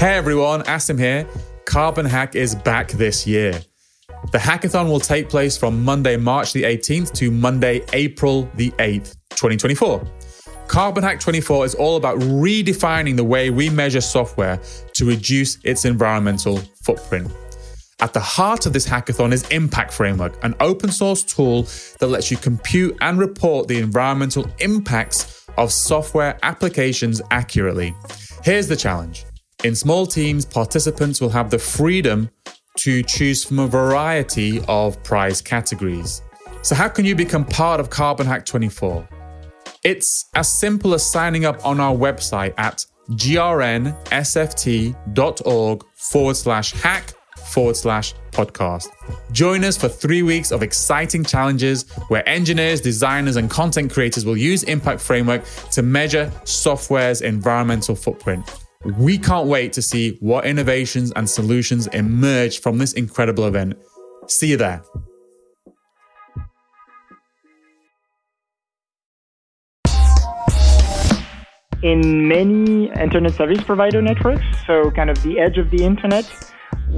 Hey 0.00 0.16
everyone, 0.16 0.62
Asim 0.62 0.98
here. 0.98 1.26
Carbon 1.66 2.06
Hack 2.06 2.34
is 2.34 2.54
back 2.54 2.88
this 2.92 3.26
year. 3.26 3.60
The 4.32 4.38
hackathon 4.38 4.88
will 4.88 5.00
take 5.00 5.28
place 5.28 5.56
from 5.56 5.84
Monday, 5.84 6.16
March 6.16 6.52
the 6.52 6.62
18th 6.62 7.12
to 7.14 7.30
Monday, 7.30 7.84
April 7.92 8.50
the 8.54 8.70
8th, 8.72 9.16
2024. 9.30 10.02
Carbon 10.68 11.02
Hack 11.02 11.20
24 11.20 11.64
is 11.64 11.74
all 11.74 11.96
about 11.96 12.18
redefining 12.20 13.16
the 13.16 13.24
way 13.24 13.50
we 13.50 13.68
measure 13.68 14.00
software 14.00 14.60
to 14.94 15.04
reduce 15.04 15.58
its 15.64 15.84
environmental 15.84 16.58
footprint. 16.82 17.30
At 18.00 18.14
the 18.14 18.20
heart 18.20 18.64
of 18.64 18.72
this 18.72 18.86
hackathon 18.86 19.32
is 19.32 19.46
Impact 19.48 19.92
Framework, 19.92 20.42
an 20.42 20.54
open 20.60 20.90
source 20.90 21.22
tool 21.22 21.64
that 21.98 22.06
lets 22.06 22.30
you 22.30 22.36
compute 22.36 22.96
and 23.00 23.18
report 23.18 23.68
the 23.68 23.78
environmental 23.78 24.46
impacts 24.60 25.39
of 25.60 25.72
software 25.72 26.38
applications 26.42 27.22
accurately. 27.30 27.94
Here's 28.42 28.66
the 28.66 28.76
challenge 28.76 29.26
in 29.62 29.74
small 29.74 30.06
teams, 30.06 30.46
participants 30.46 31.20
will 31.20 31.28
have 31.28 31.50
the 31.50 31.58
freedom 31.58 32.30
to 32.78 33.02
choose 33.02 33.44
from 33.44 33.58
a 33.58 33.66
variety 33.66 34.62
of 34.68 35.02
prize 35.02 35.42
categories. 35.42 36.22
So, 36.62 36.74
how 36.74 36.88
can 36.88 37.04
you 37.04 37.14
become 37.14 37.44
part 37.44 37.78
of 37.78 37.90
Carbon 37.90 38.26
Hack 38.26 38.46
24? 38.46 39.06
It's 39.84 40.30
as 40.34 40.50
simple 40.50 40.94
as 40.94 41.10
signing 41.10 41.44
up 41.44 41.64
on 41.64 41.78
our 41.78 41.94
website 41.94 42.54
at 42.56 42.86
grnsft.org 43.10 43.84
forward 45.94 46.36
slash 46.36 46.72
hack 46.72 47.12
forward 47.46 47.76
slash 47.76 48.14
podcast. 48.30 48.88
Join 49.32 49.64
us 49.64 49.76
for 49.76 49.88
three 49.88 50.22
weeks 50.22 50.50
of 50.50 50.62
exciting 50.62 51.24
challenges 51.24 51.90
where 52.08 52.26
engineers, 52.28 52.80
designers, 52.80 53.36
and 53.36 53.50
content 53.50 53.92
creators 53.92 54.24
will 54.24 54.36
use 54.36 54.62
Impact 54.64 55.00
Framework 55.00 55.44
to 55.72 55.82
measure 55.82 56.32
software's 56.44 57.22
environmental 57.22 57.94
footprint. 57.94 58.44
We 58.96 59.18
can't 59.18 59.46
wait 59.46 59.72
to 59.74 59.82
see 59.82 60.16
what 60.20 60.46
innovations 60.46 61.12
and 61.12 61.28
solutions 61.28 61.86
emerge 61.88 62.60
from 62.60 62.78
this 62.78 62.94
incredible 62.94 63.44
event. 63.44 63.74
See 64.26 64.48
you 64.48 64.56
there. 64.56 64.82
In 71.82 72.28
many 72.28 72.90
internet 73.00 73.32
service 73.32 73.62
provider 73.62 74.02
networks, 74.02 74.44
so 74.66 74.90
kind 74.90 75.08
of 75.08 75.22
the 75.22 75.38
edge 75.38 75.56
of 75.56 75.70
the 75.70 75.82
internet, 75.82 76.24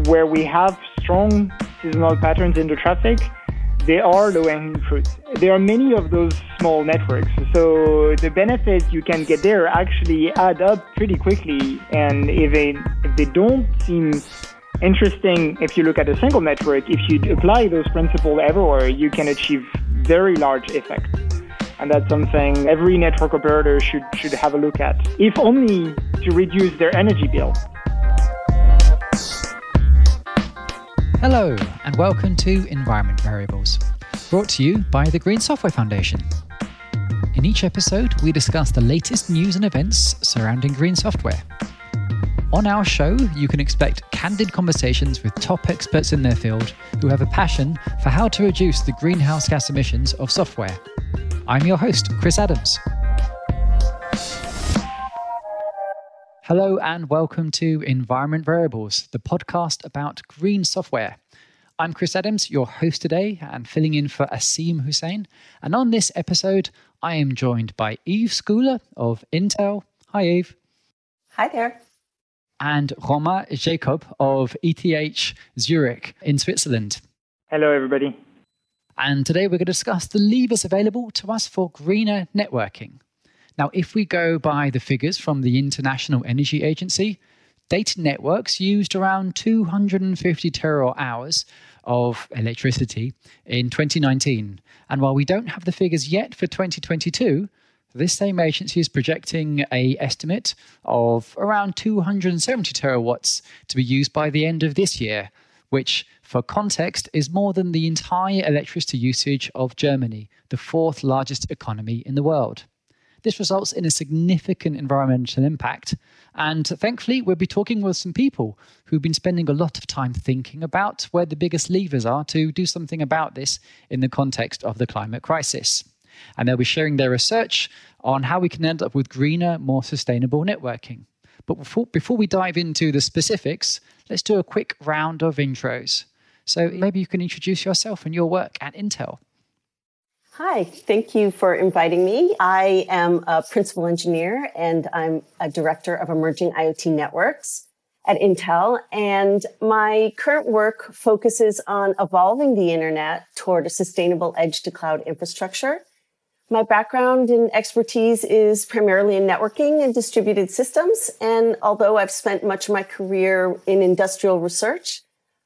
where 0.06 0.26
we 0.26 0.44
have 0.44 0.78
strong 1.00 1.52
seasonal 1.80 2.16
patterns 2.16 2.58
in 2.58 2.66
the 2.66 2.76
traffic, 2.76 3.18
they 3.86 3.98
are 3.98 4.30
low-hanging 4.30 4.80
fruit. 4.88 5.08
There 5.34 5.52
are 5.52 5.58
many 5.58 5.92
of 5.92 6.10
those 6.10 6.32
small 6.60 6.84
networks, 6.84 7.32
so 7.52 8.14
the 8.16 8.30
benefits 8.30 8.84
you 8.92 9.02
can 9.02 9.24
get 9.24 9.42
there 9.42 9.66
actually 9.66 10.32
add 10.32 10.62
up 10.62 10.84
pretty 10.94 11.16
quickly. 11.16 11.80
And 11.90 12.30
if 12.30 12.52
they 12.52 12.76
if 13.04 13.16
they 13.16 13.24
don't 13.24 13.66
seem 13.82 14.12
interesting, 14.80 15.56
if 15.60 15.76
you 15.76 15.82
look 15.82 15.98
at 15.98 16.08
a 16.08 16.16
single 16.18 16.40
network, 16.40 16.84
if 16.88 17.00
you 17.08 17.32
apply 17.32 17.68
those 17.68 17.88
principles 17.88 18.38
everywhere, 18.48 18.88
you 18.88 19.10
can 19.10 19.26
achieve 19.28 19.64
very 19.90 20.36
large 20.36 20.70
effects. 20.70 21.10
And 21.80 21.90
that's 21.90 22.08
something 22.08 22.68
every 22.68 22.96
network 22.96 23.34
operator 23.34 23.80
should 23.80 24.04
should 24.14 24.32
have 24.32 24.54
a 24.54 24.58
look 24.58 24.78
at, 24.78 24.96
if 25.18 25.36
only 25.40 25.92
to 26.22 26.30
reduce 26.30 26.78
their 26.78 26.94
energy 26.96 27.26
bill. 27.26 27.52
Hello, 31.22 31.54
and 31.84 31.94
welcome 31.94 32.34
to 32.34 32.66
Environment 32.66 33.20
Variables, 33.20 33.78
brought 34.28 34.48
to 34.48 34.64
you 34.64 34.78
by 34.78 35.04
the 35.04 35.20
Green 35.20 35.38
Software 35.38 35.70
Foundation. 35.70 36.20
In 37.36 37.44
each 37.44 37.62
episode, 37.62 38.20
we 38.22 38.32
discuss 38.32 38.72
the 38.72 38.80
latest 38.80 39.30
news 39.30 39.54
and 39.54 39.64
events 39.64 40.16
surrounding 40.28 40.72
green 40.72 40.96
software. 40.96 41.40
On 42.52 42.66
our 42.66 42.84
show, 42.84 43.16
you 43.36 43.46
can 43.46 43.60
expect 43.60 44.02
candid 44.10 44.52
conversations 44.52 45.22
with 45.22 45.32
top 45.36 45.70
experts 45.70 46.12
in 46.12 46.22
their 46.22 46.34
field 46.34 46.74
who 47.00 47.06
have 47.06 47.22
a 47.22 47.26
passion 47.26 47.78
for 48.02 48.08
how 48.08 48.26
to 48.26 48.42
reduce 48.42 48.80
the 48.80 48.92
greenhouse 48.98 49.48
gas 49.48 49.70
emissions 49.70 50.14
of 50.14 50.28
software. 50.28 50.76
I'm 51.46 51.64
your 51.64 51.76
host, 51.76 52.10
Chris 52.18 52.40
Adams. 52.40 52.80
Hello, 56.54 56.76
and 56.76 57.08
welcome 57.08 57.50
to 57.52 57.80
Environment 57.86 58.44
Variables, 58.44 59.08
the 59.10 59.18
podcast 59.18 59.86
about 59.86 60.20
green 60.28 60.64
software. 60.64 61.16
I'm 61.78 61.94
Chris 61.94 62.14
Adams, 62.14 62.50
your 62.50 62.66
host 62.66 63.00
today, 63.00 63.38
and 63.40 63.66
filling 63.66 63.94
in 63.94 64.08
for 64.08 64.26
Asim 64.26 64.82
Hussein. 64.82 65.26
And 65.62 65.74
on 65.74 65.92
this 65.92 66.12
episode, 66.14 66.68
I 67.02 67.14
am 67.14 67.34
joined 67.34 67.74
by 67.78 67.96
Eve 68.04 68.28
Schooler 68.28 68.80
of 68.98 69.24
Intel. 69.32 69.84
Hi, 70.08 70.26
Eve. 70.26 70.54
Hi 71.30 71.48
there. 71.48 71.80
And 72.60 72.92
Romain 72.98 73.46
Jacob 73.52 74.04
of 74.20 74.54
ETH 74.62 75.34
Zurich 75.58 76.14
in 76.20 76.36
Switzerland. 76.36 77.00
Hello, 77.46 77.72
everybody. 77.72 78.14
And 78.98 79.24
today 79.24 79.46
we're 79.46 79.52
going 79.56 79.60
to 79.60 79.64
discuss 79.64 80.06
the 80.06 80.18
levers 80.18 80.66
available 80.66 81.10
to 81.12 81.32
us 81.32 81.48
for 81.48 81.70
greener 81.70 82.28
networking. 82.36 82.98
Now, 83.58 83.70
if 83.72 83.94
we 83.94 84.04
go 84.04 84.38
by 84.38 84.70
the 84.70 84.80
figures 84.80 85.18
from 85.18 85.42
the 85.42 85.58
International 85.58 86.22
Energy 86.26 86.62
Agency, 86.62 87.18
data 87.68 88.00
networks 88.00 88.60
used 88.60 88.94
around 88.94 89.36
250 89.36 90.50
terawatt 90.50 90.94
hours 90.98 91.44
of 91.84 92.28
electricity 92.32 93.14
in 93.44 93.70
2019. 93.70 94.60
And 94.88 95.00
while 95.00 95.14
we 95.14 95.24
don't 95.24 95.48
have 95.48 95.64
the 95.64 95.72
figures 95.72 96.08
yet 96.08 96.34
for 96.34 96.46
2022, 96.46 97.48
this 97.94 98.12
same 98.14 98.38
agency 98.38 98.80
is 98.80 98.88
projecting 98.88 99.64
a 99.70 99.96
estimate 99.98 100.54
of 100.84 101.34
around 101.38 101.76
270 101.76 102.72
terawatts 102.72 103.42
to 103.68 103.76
be 103.76 103.84
used 103.84 104.12
by 104.12 104.30
the 104.30 104.46
end 104.46 104.62
of 104.62 104.74
this 104.74 105.00
year, 105.00 105.30
which 105.68 106.06
for 106.22 106.42
context 106.42 107.08
is 107.12 107.30
more 107.30 107.52
than 107.52 107.72
the 107.72 107.86
entire 107.86 108.42
electricity 108.46 108.96
usage 108.96 109.50
of 109.54 109.76
Germany, 109.76 110.30
the 110.48 110.56
fourth 110.56 111.04
largest 111.04 111.50
economy 111.50 112.02
in 112.06 112.14
the 112.14 112.22
world. 112.22 112.64
This 113.22 113.38
results 113.38 113.72
in 113.72 113.84
a 113.84 113.90
significant 113.90 114.76
environmental 114.76 115.44
impact. 115.44 115.94
And 116.34 116.66
thankfully, 116.66 117.22
we'll 117.22 117.36
be 117.36 117.46
talking 117.46 117.80
with 117.80 117.96
some 117.96 118.12
people 118.12 118.58
who've 118.86 119.02
been 119.02 119.14
spending 119.14 119.48
a 119.48 119.54
lot 119.54 119.78
of 119.78 119.86
time 119.86 120.12
thinking 120.12 120.62
about 120.62 121.02
where 121.12 121.26
the 121.26 121.36
biggest 121.36 121.70
levers 121.70 122.04
are 122.04 122.24
to 122.26 122.50
do 122.50 122.66
something 122.66 123.00
about 123.00 123.34
this 123.34 123.60
in 123.90 124.00
the 124.00 124.08
context 124.08 124.64
of 124.64 124.78
the 124.78 124.86
climate 124.86 125.22
crisis. 125.22 125.84
And 126.36 126.48
they'll 126.48 126.56
be 126.56 126.64
sharing 126.64 126.96
their 126.96 127.10
research 127.10 127.70
on 128.02 128.24
how 128.24 128.40
we 128.40 128.48
can 128.48 128.64
end 128.64 128.82
up 128.82 128.94
with 128.94 129.08
greener, 129.08 129.58
more 129.58 129.82
sustainable 129.82 130.44
networking. 130.44 131.04
But 131.46 131.54
before, 131.54 131.86
before 131.86 132.16
we 132.16 132.26
dive 132.26 132.56
into 132.56 132.92
the 132.92 133.00
specifics, 133.00 133.80
let's 134.08 134.22
do 134.22 134.38
a 134.38 134.44
quick 134.44 134.76
round 134.84 135.22
of 135.22 135.36
intros. 135.36 136.04
So 136.44 136.68
maybe 136.68 137.00
you 137.00 137.06
can 137.06 137.20
introduce 137.20 137.64
yourself 137.64 138.04
and 138.04 138.14
your 138.14 138.28
work 138.28 138.56
at 138.60 138.74
Intel. 138.74 139.18
Hi, 140.36 140.64
thank 140.64 141.14
you 141.14 141.30
for 141.30 141.54
inviting 141.54 142.06
me. 142.06 142.34
I 142.40 142.86
am 142.88 143.22
a 143.26 143.42
principal 143.42 143.86
engineer 143.86 144.50
and 144.56 144.88
I'm 144.94 145.24
a 145.38 145.50
director 145.50 145.94
of 145.94 146.08
emerging 146.08 146.52
IoT 146.52 146.90
networks 146.90 147.66
at 148.06 148.18
Intel. 148.18 148.78
And 148.90 149.44
my 149.60 150.14
current 150.16 150.48
work 150.48 150.94
focuses 150.94 151.60
on 151.66 151.94
evolving 152.00 152.54
the 152.54 152.72
internet 152.72 153.26
toward 153.36 153.66
a 153.66 153.68
sustainable 153.68 154.34
edge 154.38 154.62
to 154.62 154.70
cloud 154.70 155.02
infrastructure. 155.06 155.80
My 156.48 156.62
background 156.62 157.28
and 157.28 157.54
expertise 157.54 158.24
is 158.24 158.64
primarily 158.64 159.16
in 159.16 159.24
networking 159.24 159.84
and 159.84 159.92
distributed 159.92 160.50
systems. 160.50 161.10
And 161.20 161.56
although 161.60 161.98
I've 161.98 162.10
spent 162.10 162.42
much 162.42 162.70
of 162.70 162.72
my 162.72 162.84
career 162.84 163.60
in 163.66 163.82
industrial 163.82 164.40
research, 164.40 165.02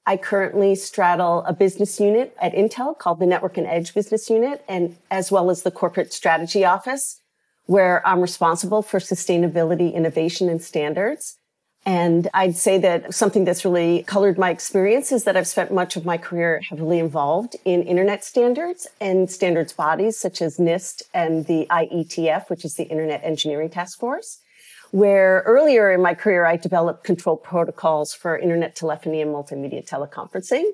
I 0.06 0.17
currently 0.17 0.77
straddle 0.77 1.43
a 1.47 1.53
business 1.53 1.99
unit 1.99 2.37
at 2.41 2.55
Intel 2.55 2.97
called 2.97 3.19
the 3.19 3.27
Network 3.27 3.59
and 3.59 3.67
Edge 3.67 3.93
Business 3.93 4.31
Unit, 4.31 4.65
and 4.69 4.97
as 5.11 5.33
well 5.33 5.50
as 5.50 5.62
the 5.62 5.72
Corporate 5.72 6.12
Strategy 6.12 6.65
Office, 6.65 7.21
where 7.65 8.06
I'm 8.06 8.21
responsible 8.21 8.83
for 8.83 9.00
sustainability, 9.00 9.93
innovation, 9.93 10.49
and 10.49 10.62
standards. 10.62 11.39
And 11.84 12.28
I'd 12.34 12.57
say 12.57 12.78
that 12.78 13.15
something 13.15 13.45
that's 13.45 13.65
really 13.65 14.04
colored 14.04 14.39
my 14.39 14.51
experience 14.51 15.10
is 15.10 15.25
that 15.25 15.36
I've 15.36 15.47
spent 15.47 15.72
much 15.72 15.97
of 15.97 16.04
my 16.04 16.19
career 16.19 16.60
heavily 16.69 16.98
involved 16.98 17.57
in 17.65 17.83
internet 17.83 18.25
standards 18.25 18.89
and 19.01 19.30
standards 19.30 19.72
bodies 19.72 20.19
such 20.19 20.41
as 20.42 20.57
NIST 20.59 21.03
and 21.15 21.47
the 21.47 21.66
IETF, 21.71 22.48
which 22.48 22.65
is 22.65 22.75
the 22.75 22.84
Internet 22.84 23.22
Engineering 23.25 23.71
Task 23.71 23.98
Force 23.98 24.41
where 24.91 25.42
earlier 25.47 25.92
in 25.92 26.03
my 26.03 26.15
career, 26.15 26.44
I 26.44 26.56
developed 26.56 27.04
control 27.04 27.36
protocols 27.36 28.15
for 28.15 28.38
internet 28.38 28.77
telephony 28.77 29.21
and 29.21 29.34
multimedia 29.34 29.86
teleconferencing. 29.86 30.65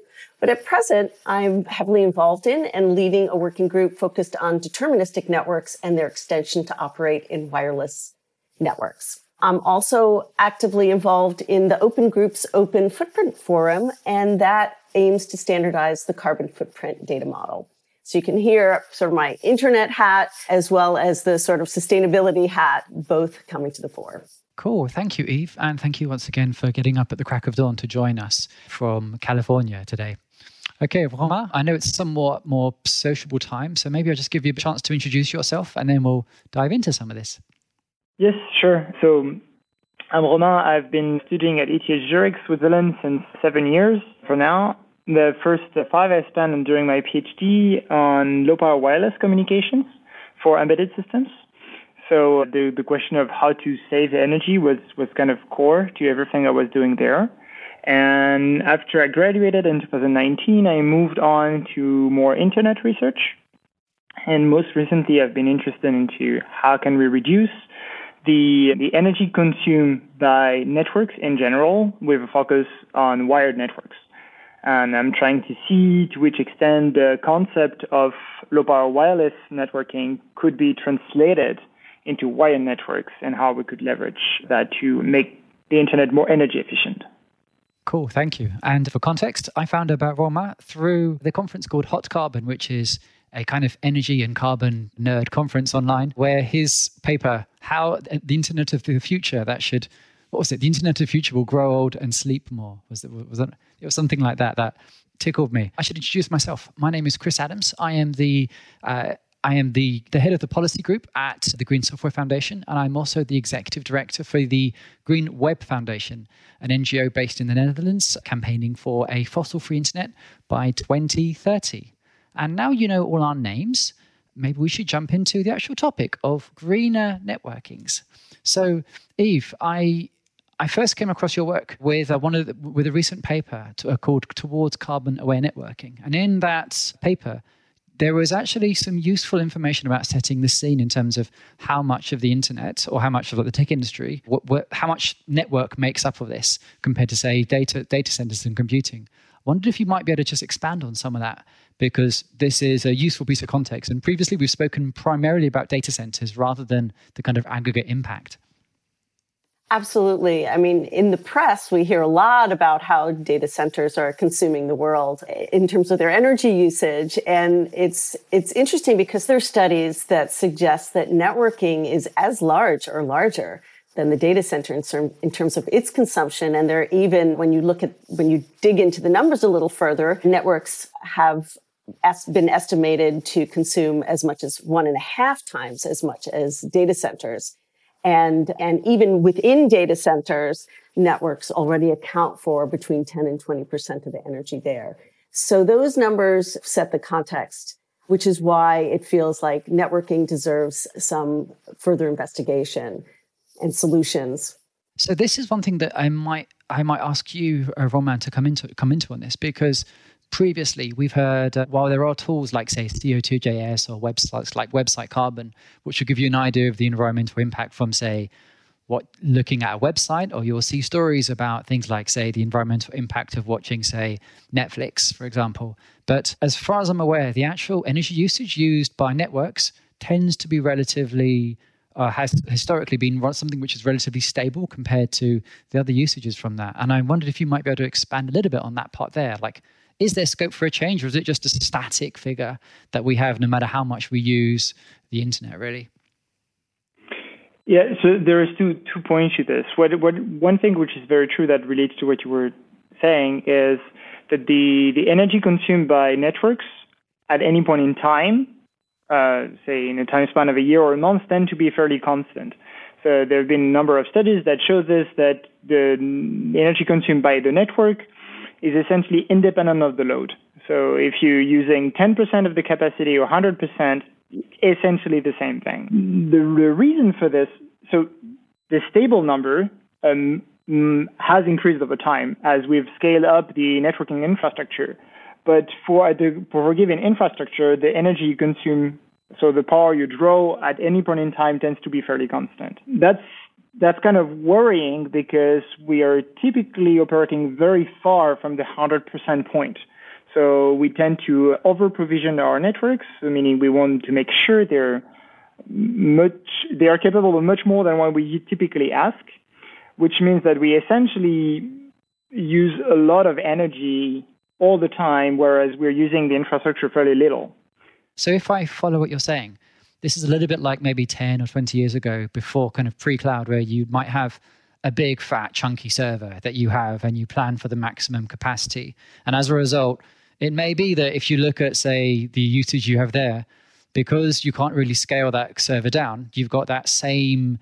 But 0.40 0.48
at 0.48 0.64
present, 0.64 1.12
I'm 1.26 1.64
heavily 1.64 2.02
involved 2.02 2.46
in 2.46 2.66
and 2.66 2.94
leading 2.94 3.28
a 3.28 3.36
working 3.36 3.68
group 3.68 3.98
focused 3.98 4.36
on 4.36 4.60
deterministic 4.60 5.28
networks 5.28 5.76
and 5.82 5.96
their 5.96 6.06
extension 6.06 6.64
to 6.66 6.78
operate 6.78 7.26
in 7.28 7.50
wireless 7.50 8.14
networks. 8.58 9.20
I'm 9.40 9.58
also 9.60 10.30
actively 10.38 10.90
involved 10.90 11.40
in 11.42 11.66
the 11.66 11.80
Open 11.80 12.10
Group's 12.10 12.46
Open 12.54 12.88
Footprint 12.90 13.36
Forum, 13.36 13.90
and 14.06 14.40
that 14.40 14.76
aims 14.94 15.26
to 15.26 15.36
standardize 15.36 16.04
the 16.04 16.14
carbon 16.14 16.46
footprint 16.46 17.04
data 17.04 17.26
model. 17.26 17.68
So 18.12 18.18
you 18.18 18.22
can 18.22 18.36
hear 18.36 18.84
sort 18.90 19.10
of 19.10 19.14
my 19.14 19.38
internet 19.42 19.90
hat 19.90 20.32
as 20.50 20.70
well 20.70 20.98
as 20.98 21.22
the 21.22 21.38
sort 21.38 21.62
of 21.62 21.68
sustainability 21.68 22.46
hat 22.46 22.84
both 22.90 23.46
coming 23.46 23.72
to 23.72 23.80
the 23.80 23.88
fore. 23.88 24.26
Cool. 24.58 24.86
Thank 24.86 25.18
you, 25.18 25.24
Eve. 25.24 25.56
And 25.58 25.80
thank 25.80 25.98
you 25.98 26.10
once 26.10 26.28
again 26.28 26.52
for 26.52 26.70
getting 26.70 26.98
up 26.98 27.10
at 27.10 27.16
the 27.16 27.24
crack 27.24 27.46
of 27.46 27.54
dawn 27.54 27.74
to 27.76 27.86
join 27.86 28.18
us 28.18 28.48
from 28.68 29.16
California 29.22 29.82
today. 29.86 30.16
Okay, 30.82 31.06
Romain, 31.06 31.48
I 31.54 31.62
know 31.62 31.74
it's 31.74 31.96
somewhat 31.96 32.44
more 32.44 32.74
sociable 32.84 33.38
time, 33.38 33.76
so 33.76 33.88
maybe 33.88 34.10
I'll 34.10 34.16
just 34.16 34.30
give 34.30 34.44
you 34.44 34.52
a 34.54 34.60
chance 34.60 34.82
to 34.82 34.92
introduce 34.92 35.32
yourself 35.32 35.74
and 35.74 35.88
then 35.88 36.02
we'll 36.02 36.26
dive 36.50 36.70
into 36.70 36.92
some 36.92 37.10
of 37.10 37.16
this. 37.16 37.40
Yes, 38.18 38.34
sure. 38.60 38.92
So 39.00 39.20
I'm 40.10 40.24
Romain. 40.24 40.42
I've 40.42 40.90
been 40.90 41.22
studying 41.28 41.60
at 41.60 41.70
ETH 41.70 42.10
Zurich, 42.10 42.34
Switzerland 42.44 42.92
since 43.00 43.22
seven 43.40 43.72
years 43.72 44.02
for 44.26 44.36
now. 44.36 44.76
The 45.06 45.32
first 45.42 45.64
five 45.90 46.12
I 46.12 46.24
spent 46.30 46.64
during 46.64 46.86
my 46.86 47.00
PhD 47.00 47.90
on 47.90 48.46
low 48.46 48.56
power 48.56 48.76
wireless 48.76 49.14
communications 49.20 49.84
for 50.42 50.60
embedded 50.60 50.90
systems. 50.96 51.28
So 52.08 52.44
the, 52.52 52.72
the 52.76 52.84
question 52.84 53.16
of 53.16 53.28
how 53.28 53.52
to 53.52 53.76
save 53.90 54.14
energy 54.14 54.58
was, 54.58 54.78
was 54.96 55.08
kind 55.16 55.30
of 55.30 55.38
core 55.50 55.90
to 55.96 56.08
everything 56.08 56.46
I 56.46 56.50
was 56.50 56.68
doing 56.72 56.96
there. 56.98 57.30
And 57.84 58.62
after 58.62 59.02
I 59.02 59.08
graduated 59.08 59.66
in 59.66 59.80
2019, 59.80 60.66
I 60.66 60.82
moved 60.82 61.18
on 61.18 61.66
to 61.74 62.10
more 62.10 62.36
internet 62.36 62.84
research. 62.84 63.18
And 64.26 64.50
most 64.50 64.68
recently, 64.76 65.20
I've 65.20 65.34
been 65.34 65.48
interested 65.48 65.86
into 65.86 66.40
how 66.48 66.76
can 66.76 66.96
we 66.96 67.06
reduce 67.06 67.50
the, 68.24 68.74
the 68.78 68.94
energy 68.94 69.32
consumed 69.34 70.02
by 70.20 70.62
networks 70.64 71.14
in 71.20 71.38
general 71.38 71.92
with 72.00 72.20
a 72.20 72.28
focus 72.32 72.66
on 72.94 73.26
wired 73.26 73.58
networks. 73.58 73.96
And 74.64 74.96
I'm 74.96 75.12
trying 75.12 75.42
to 75.42 75.54
see 75.68 76.12
to 76.14 76.20
which 76.20 76.38
extent 76.38 76.94
the 76.94 77.18
concept 77.24 77.84
of 77.90 78.12
low 78.50 78.62
power 78.62 78.88
wireless 78.88 79.32
networking 79.50 80.20
could 80.36 80.56
be 80.56 80.74
translated 80.74 81.60
into 82.04 82.28
wired 82.28 82.60
networks 82.60 83.12
and 83.20 83.34
how 83.34 83.52
we 83.52 83.64
could 83.64 83.82
leverage 83.82 84.40
that 84.48 84.70
to 84.80 85.02
make 85.02 85.42
the 85.70 85.80
internet 85.80 86.12
more 86.12 86.28
energy 86.30 86.58
efficient. 86.58 87.02
Cool, 87.84 88.08
thank 88.08 88.38
you. 88.38 88.52
And 88.62 88.90
for 88.90 89.00
context, 89.00 89.48
I 89.56 89.66
found 89.66 89.90
about 89.90 90.18
Romain 90.18 90.54
through 90.62 91.18
the 91.22 91.32
conference 91.32 91.66
called 91.66 91.86
Hot 91.86 92.08
Carbon, 92.08 92.46
which 92.46 92.70
is 92.70 93.00
a 93.32 93.44
kind 93.44 93.64
of 93.64 93.76
energy 93.82 94.22
and 94.22 94.36
carbon 94.36 94.90
nerd 95.00 95.30
conference 95.30 95.74
online, 95.74 96.12
where 96.14 96.42
his 96.42 96.90
paper, 97.02 97.46
How 97.60 97.98
the 98.22 98.34
Internet 98.34 98.72
of 98.72 98.84
the 98.84 98.98
Future, 99.00 99.44
that 99.44 99.62
should, 99.62 99.88
what 100.32 100.38
was 100.38 100.50
it? 100.50 100.60
The 100.60 100.66
Internet 100.66 100.98
of 100.98 101.06
the 101.06 101.10
Future 101.10 101.34
will 101.34 101.44
grow 101.44 101.76
old 101.76 101.94
and 101.94 102.14
sleep 102.14 102.50
more. 102.50 102.80
Was 102.88 103.04
it, 103.04 103.12
was 103.12 103.38
it, 103.38 103.50
it 103.80 103.84
was 103.84 103.94
something 103.94 104.18
like 104.18 104.38
that 104.38 104.56
that 104.56 104.78
tickled 105.18 105.52
me. 105.52 105.70
I 105.76 105.82
should 105.82 105.98
introduce 105.98 106.30
myself. 106.30 106.70
My 106.78 106.88
name 106.88 107.06
is 107.06 107.18
Chris 107.18 107.38
Adams. 107.38 107.74
I 107.78 107.92
am 107.92 108.12
the 108.12 108.48
uh, 108.82 109.14
I 109.44 109.56
am 109.56 109.72
the, 109.72 110.02
the 110.10 110.20
head 110.20 110.32
of 110.32 110.38
the 110.38 110.48
policy 110.48 110.82
group 110.82 111.06
at 111.16 111.48
the 111.58 111.64
Green 111.64 111.82
Software 111.82 112.12
Foundation, 112.12 112.64
and 112.66 112.78
I'm 112.78 112.96
also 112.96 113.24
the 113.24 113.36
executive 113.36 113.84
director 113.84 114.24
for 114.24 114.46
the 114.46 114.72
Green 115.04 115.36
Web 115.36 115.64
Foundation, 115.64 116.28
an 116.60 116.70
NGO 116.70 117.12
based 117.12 117.40
in 117.40 117.48
the 117.48 117.54
Netherlands 117.54 118.16
campaigning 118.24 118.76
for 118.76 119.04
a 119.10 119.24
fossil 119.24 119.60
free 119.60 119.76
internet 119.76 120.12
by 120.48 120.70
2030. 120.70 121.92
And 122.36 122.54
now 122.54 122.70
you 122.70 122.86
know 122.86 123.04
all 123.04 123.22
our 123.22 123.34
names, 123.34 123.94
maybe 124.36 124.60
we 124.60 124.68
should 124.68 124.86
jump 124.86 125.12
into 125.12 125.42
the 125.42 125.50
actual 125.50 125.74
topic 125.74 126.16
of 126.22 126.52
greener 126.54 127.20
networkings. 127.22 128.02
So, 128.44 128.84
Eve, 129.18 129.52
I 129.60 130.08
I 130.62 130.68
first 130.68 130.94
came 130.94 131.10
across 131.10 131.36
your 131.36 131.44
work 131.44 131.76
with 131.80 132.08
uh, 132.08 132.20
one 132.20 132.36
of 132.36 132.46
the, 132.46 132.54
with 132.54 132.86
a 132.86 132.92
recent 132.92 133.24
paper 133.24 133.72
to, 133.78 133.90
uh, 133.90 133.96
called 133.96 134.26
"Towards 134.36 134.76
Carbon 134.76 135.18
Aware 135.18 135.40
Networking," 135.40 135.94
and 136.04 136.14
in 136.14 136.38
that 136.38 136.92
paper, 137.00 137.42
there 137.98 138.14
was 138.14 138.30
actually 138.30 138.74
some 138.74 138.96
useful 138.96 139.40
information 139.40 139.88
about 139.88 140.06
setting 140.06 140.40
the 140.40 140.48
scene 140.48 140.78
in 140.78 140.88
terms 140.88 141.18
of 141.18 141.32
how 141.58 141.82
much 141.82 142.12
of 142.12 142.20
the 142.20 142.30
internet 142.30 142.86
or 142.92 143.00
how 143.00 143.10
much 143.10 143.32
of 143.32 143.44
the 143.44 143.50
tech 143.50 143.72
industry, 143.72 144.22
what, 144.24 144.44
what, 144.48 144.68
how 144.70 144.86
much 144.86 145.16
network 145.26 145.78
makes 145.78 146.04
up 146.04 146.20
of 146.20 146.28
this 146.28 146.60
compared 146.82 147.08
to 147.08 147.16
say 147.16 147.42
data 147.42 147.82
data 147.82 148.12
centers 148.12 148.46
and 148.46 148.56
computing. 148.56 149.08
I 149.34 149.40
wondered 149.44 149.66
if 149.66 149.80
you 149.80 149.86
might 149.86 150.04
be 150.04 150.12
able 150.12 150.22
to 150.22 150.30
just 150.30 150.44
expand 150.44 150.84
on 150.84 150.94
some 150.94 151.16
of 151.16 151.20
that 151.22 151.44
because 151.78 152.22
this 152.38 152.62
is 152.62 152.86
a 152.86 152.94
useful 152.94 153.26
piece 153.26 153.42
of 153.42 153.48
context. 153.48 153.90
And 153.90 154.00
previously, 154.00 154.36
we've 154.36 154.48
spoken 154.48 154.92
primarily 154.92 155.48
about 155.48 155.70
data 155.70 155.90
centers 155.90 156.36
rather 156.36 156.62
than 156.62 156.92
the 157.14 157.22
kind 157.24 157.36
of 157.36 157.44
aggregate 157.46 157.86
impact. 157.88 158.38
Absolutely. 159.72 160.46
I 160.46 160.58
mean, 160.58 160.84
in 160.84 161.12
the 161.12 161.16
press, 161.16 161.72
we 161.72 161.82
hear 161.82 162.02
a 162.02 162.06
lot 162.06 162.52
about 162.52 162.82
how 162.82 163.10
data 163.10 163.48
centers 163.48 163.96
are 163.96 164.12
consuming 164.12 164.68
the 164.68 164.74
world 164.74 165.24
eh, 165.28 165.46
in 165.50 165.66
terms 165.66 165.90
of 165.90 165.98
their 165.98 166.10
energy 166.10 166.50
usage. 166.50 167.18
And 167.26 167.70
it's, 167.72 168.14
it's 168.30 168.52
interesting 168.52 168.98
because 168.98 169.24
there 169.24 169.38
are 169.38 169.40
studies 169.40 170.04
that 170.04 170.30
suggest 170.30 170.92
that 170.92 171.08
networking 171.08 171.90
is 171.90 172.06
as 172.18 172.42
large 172.42 172.86
or 172.86 173.02
larger 173.02 173.62
than 173.96 174.10
the 174.10 174.16
data 174.18 174.42
center 174.42 174.74
in, 174.74 174.82
in 175.22 175.30
terms 175.30 175.56
of 175.56 175.66
its 175.72 175.88
consumption. 175.88 176.54
And 176.54 176.68
there 176.68 176.82
are 176.82 176.88
even, 176.92 177.38
when 177.38 177.54
you 177.54 177.62
look 177.62 177.82
at, 177.82 177.94
when 178.08 178.28
you 178.28 178.44
dig 178.60 178.78
into 178.78 179.00
the 179.00 179.08
numbers 179.08 179.42
a 179.42 179.48
little 179.48 179.70
further, 179.70 180.20
networks 180.22 180.88
have 181.00 181.56
been 182.30 182.50
estimated 182.50 183.24
to 183.24 183.46
consume 183.46 184.02
as 184.02 184.22
much 184.22 184.44
as 184.44 184.58
one 184.58 184.86
and 184.86 184.96
a 184.96 185.00
half 185.16 185.42
times 185.46 185.86
as 185.86 186.02
much 186.02 186.28
as 186.28 186.60
data 186.60 186.92
centers. 186.92 187.56
And, 188.04 188.52
and 188.58 188.84
even 188.86 189.22
within 189.22 189.68
data 189.68 189.94
centers, 189.94 190.66
networks 190.96 191.50
already 191.50 191.90
account 191.90 192.40
for 192.40 192.66
between 192.66 193.04
10 193.04 193.26
and 193.26 193.42
20% 193.42 194.06
of 194.06 194.12
the 194.12 194.20
energy 194.26 194.60
there. 194.60 194.96
So 195.30 195.64
those 195.64 195.96
numbers 195.96 196.56
set 196.62 196.92
the 196.92 196.98
context, 196.98 197.78
which 198.06 198.26
is 198.26 198.40
why 198.40 198.80
it 198.80 199.04
feels 199.04 199.42
like 199.42 199.66
networking 199.66 200.26
deserves 200.26 200.86
some 200.98 201.52
further 201.78 202.08
investigation 202.08 203.04
and 203.60 203.74
solutions. 203.74 204.58
So 204.98 205.14
this 205.14 205.38
is 205.38 205.48
one 205.48 205.62
thing 205.62 205.78
that 205.78 205.98
I 205.98 206.08
might 206.10 206.48
I 206.68 206.82
might 206.82 207.00
ask 207.00 207.34
you, 207.34 207.72
uh, 207.78 207.88
Romain, 207.88 208.18
to 208.20 208.30
come 208.30 208.46
into 208.46 208.68
come 208.74 208.92
into 208.92 209.12
on 209.12 209.20
this 209.20 209.36
because 209.36 209.84
previously 210.32 210.92
we've 210.96 211.12
heard 211.12 211.56
uh, 211.56 211.66
while 211.66 211.88
there 211.88 212.04
are 212.04 212.14
tools 212.14 212.52
like 212.52 212.68
say 212.70 212.86
co2js 212.86 213.88
or 213.88 214.00
websites 214.00 214.56
like 214.56 214.72
website 214.72 215.10
carbon 215.10 215.54
which 215.84 216.00
will 216.00 216.06
give 216.06 216.18
you 216.18 216.26
an 216.26 216.34
idea 216.34 216.68
of 216.68 216.78
the 216.78 216.86
environmental 216.86 217.40
impact 217.40 217.74
from 217.74 217.92
say 217.92 218.28
what 218.86 219.06
looking 219.22 219.62
at 219.62 219.76
a 219.76 219.78
website 219.78 220.34
or 220.34 220.42
you'll 220.42 220.62
see 220.62 220.80
stories 220.80 221.30
about 221.30 221.66
things 221.66 221.88
like 221.88 222.08
say 222.08 222.30
the 222.30 222.42
environmental 222.42 222.92
impact 222.94 223.36
of 223.36 223.46
watching 223.46 223.82
say 223.82 224.18
netflix 224.54 225.14
for 225.14 225.26
example. 225.26 225.78
But 226.06 226.34
as 226.42 226.56
far 226.56 226.80
as 226.80 226.88
i'm 226.88 227.00
aware 227.00 227.32
the 227.32 227.44
actual 227.44 227.84
energy 227.86 228.14
usage 228.14 228.56
used 228.56 228.96
by 228.96 229.12
networks 229.12 229.72
tends 230.00 230.36
to 230.38 230.48
be 230.48 230.60
relatively 230.60 231.58
uh, 231.94 232.10
has 232.10 232.34
historically 232.48 232.96
been 232.96 233.20
something 233.34 233.60
which 233.60 233.76
is 233.76 233.84
relatively 233.84 234.20
stable 234.20 234.66
compared 234.66 235.12
to 235.12 235.42
the 235.70 235.78
other 235.78 235.92
usages 235.92 236.36
from 236.36 236.56
that. 236.56 236.74
And 236.78 236.90
i 236.92 237.00
wondered 237.02 237.28
if 237.28 237.38
you 237.38 237.46
might 237.46 237.64
be 237.64 237.70
able 237.70 237.76
to 237.76 237.84
expand 237.84 238.30
a 238.30 238.32
little 238.32 238.50
bit 238.50 238.62
on 238.62 238.74
that 238.76 238.92
part 238.92 239.12
there 239.12 239.36
like 239.42 239.62
is 239.98 240.14
there 240.14 240.26
scope 240.26 240.52
for 240.52 240.66
a 240.66 240.70
change 240.70 241.04
or 241.04 241.06
is 241.06 241.16
it 241.16 241.24
just 241.24 241.44
a 241.46 241.48
static 241.48 242.18
figure 242.18 242.58
that 242.92 243.04
we 243.04 243.16
have 243.16 243.40
no 243.40 243.46
matter 243.46 243.66
how 243.66 243.84
much 243.84 244.10
we 244.10 244.20
use 244.20 244.74
the 245.10 245.22
internet 245.22 245.58
really? 245.58 245.88
Yeah 247.66 247.94
so 248.02 248.18
there 248.24 248.42
is 248.42 248.48
two 248.58 248.74
two 248.92 249.00
points 249.06 249.36
to 249.36 249.44
this. 249.44 249.64
What, 249.76 250.00
what 250.00 250.18
one 250.18 250.58
thing 250.58 250.78
which 250.78 250.96
is 250.96 251.08
very 251.08 251.28
true 251.28 251.46
that 251.46 251.66
relates 251.66 251.94
to 252.00 252.06
what 252.06 252.24
you 252.24 252.30
were 252.30 252.50
saying 253.00 253.44
is 253.46 253.78
that 254.30 254.46
the 254.46 254.92
the 254.94 255.10
energy 255.10 255.40
consumed 255.40 255.88
by 255.88 256.14
networks 256.14 256.64
at 257.28 257.42
any 257.42 257.62
point 257.62 257.82
in 257.82 257.94
time 257.94 258.48
uh, 259.12 259.48
say 259.66 259.88
in 259.88 259.98
a 259.98 260.06
time 260.06 260.26
span 260.30 260.48
of 260.48 260.56
a 260.56 260.60
year 260.60 260.80
or 260.80 260.94
a 260.94 260.96
month 260.96 261.22
tend 261.28 261.48
to 261.48 261.56
be 261.56 261.70
fairly 261.70 261.98
constant. 261.98 262.54
So 263.02 263.24
there 263.28 263.38
have 263.38 263.48
been 263.48 263.60
a 263.60 263.72
number 263.72 263.98
of 263.98 264.06
studies 264.08 264.44
that 264.44 264.58
show 264.66 264.80
this 264.80 265.06
that 265.16 265.48
the 265.66 265.96
energy 266.56 266.84
consumed 266.86 267.22
by 267.22 267.40
the 267.40 267.52
network 267.52 267.98
is 268.62 268.74
essentially 268.74 269.26
independent 269.28 269.82
of 269.82 269.96
the 269.96 270.04
load. 270.04 270.32
So 270.68 270.94
if 270.94 271.14
you're 271.20 271.40
using 271.40 271.92
10% 271.98 272.46
of 272.46 272.54
the 272.54 272.62
capacity 272.62 273.16
or 273.18 273.26
100%, 273.26 274.02
essentially 274.62 275.20
the 275.20 275.34
same 275.38 275.60
thing. 275.60 276.28
The, 276.30 276.38
the 276.38 276.72
reason 276.72 277.12
for 277.18 277.28
this, 277.28 277.48
so 277.90 278.08
the 278.70 278.80
stable 278.90 279.22
number 279.22 279.68
um, 280.02 280.42
mm, 280.68 281.06
has 281.18 281.44
increased 281.46 281.82
over 281.82 281.96
time 281.96 282.36
as 282.44 282.60
we've 282.68 282.86
scaled 282.96 283.24
up 283.24 283.54
the 283.54 283.80
networking 283.82 284.24
infrastructure. 284.24 284.96
But 285.44 285.66
for 285.86 286.14
the 286.14 286.44
for 286.52 286.70
a 286.70 286.74
given 286.74 287.00
infrastructure, 287.00 287.76
the 287.76 287.90
energy 287.94 288.24
you 288.24 288.36
consume, 288.36 289.00
so 289.40 289.50
the 289.50 289.64
power 289.64 289.92
you 289.92 290.06
draw 290.06 290.62
at 290.62 290.78
any 290.80 291.02
point 291.02 291.18
in 291.18 291.32
time 291.32 291.58
tends 291.58 291.80
to 291.82 291.90
be 291.90 292.00
fairly 292.00 292.28
constant. 292.28 292.78
That's 292.86 293.18
that's 293.80 293.98
kind 294.00 294.16
of 294.16 294.28
worrying 294.38 295.08
because 295.10 295.62
we 295.86 296.02
are 296.02 296.22
typically 296.42 296.98
operating 296.98 297.56
very 297.56 297.88
far 298.02 298.36
from 298.36 298.56
the 298.56 298.64
100% 298.64 299.50
point. 299.50 299.78
So 300.34 300.74
we 300.74 300.88
tend 300.88 301.20
to 301.26 301.56
over 301.64 301.90
provision 301.90 302.38
our 302.38 302.58
networks, 302.58 303.06
meaning 303.22 303.58
we 303.58 303.68
want 303.68 304.04
to 304.04 304.12
make 304.12 304.28
sure 304.46 304.64
they're 304.64 305.02
much, 305.68 306.32
they 306.72 306.88
are 306.88 306.98
capable 306.98 307.36
of 307.36 307.44
much 307.44 307.60
more 307.66 307.84
than 307.84 307.98
what 307.98 308.14
we 308.14 308.44
typically 308.48 308.92
ask, 308.92 309.24
which 309.96 310.14
means 310.20 310.42
that 310.44 310.58
we 310.60 310.74
essentially 310.74 311.68
use 312.30 312.80
a 312.90 312.94
lot 312.94 313.26
of 313.26 313.38
energy 313.38 314.26
all 314.58 314.78
the 314.78 314.88
time, 314.88 315.36
whereas 315.38 315.76
we're 315.78 315.90
using 315.90 316.28
the 316.28 316.34
infrastructure 316.34 316.88
fairly 316.88 317.14
little. 317.14 317.54
So 318.16 318.30
if 318.30 318.50
I 318.50 318.64
follow 318.64 318.98
what 318.98 319.10
you're 319.10 319.18
saying, 319.18 319.58
This 320.02 320.16
is 320.16 320.24
a 320.24 320.28
little 320.28 320.48
bit 320.48 320.60
like 320.60 320.82
maybe 320.82 321.06
10 321.06 321.40
or 321.40 321.46
20 321.46 321.78
years 321.78 321.94
ago 321.94 322.28
before 322.32 322.70
kind 322.70 322.88
of 322.88 322.98
pre 322.98 323.16
cloud, 323.16 323.48
where 323.48 323.60
you 323.60 323.86
might 323.88 324.08
have 324.08 324.40
a 324.84 324.90
big, 324.90 325.20
fat, 325.20 325.52
chunky 325.52 325.88
server 325.88 326.38
that 326.42 326.54
you 326.54 326.68
have 326.68 327.04
and 327.04 327.16
you 327.16 327.26
plan 327.26 327.56
for 327.56 327.68
the 327.68 327.76
maximum 327.76 328.26
capacity. 328.26 328.96
And 329.26 329.36
as 329.36 329.48
a 329.48 329.54
result, 329.54 330.00
it 330.40 330.52
may 330.52 330.74
be 330.74 330.94
that 330.94 331.14
if 331.14 331.30
you 331.30 331.36
look 331.36 331.60
at, 331.60 331.76
say, 331.76 332.26
the 332.26 332.40
usage 332.40 332.88
you 332.88 332.98
have 332.98 333.12
there, 333.12 333.46
because 333.92 334.44
you 334.44 334.52
can't 334.52 334.74
really 334.74 334.94
scale 334.94 335.30
that 335.30 335.60
server 335.60 335.90
down, 335.90 336.30
you've 336.34 336.48
got 336.48 336.66
that 336.66 336.88
same, 336.88 337.58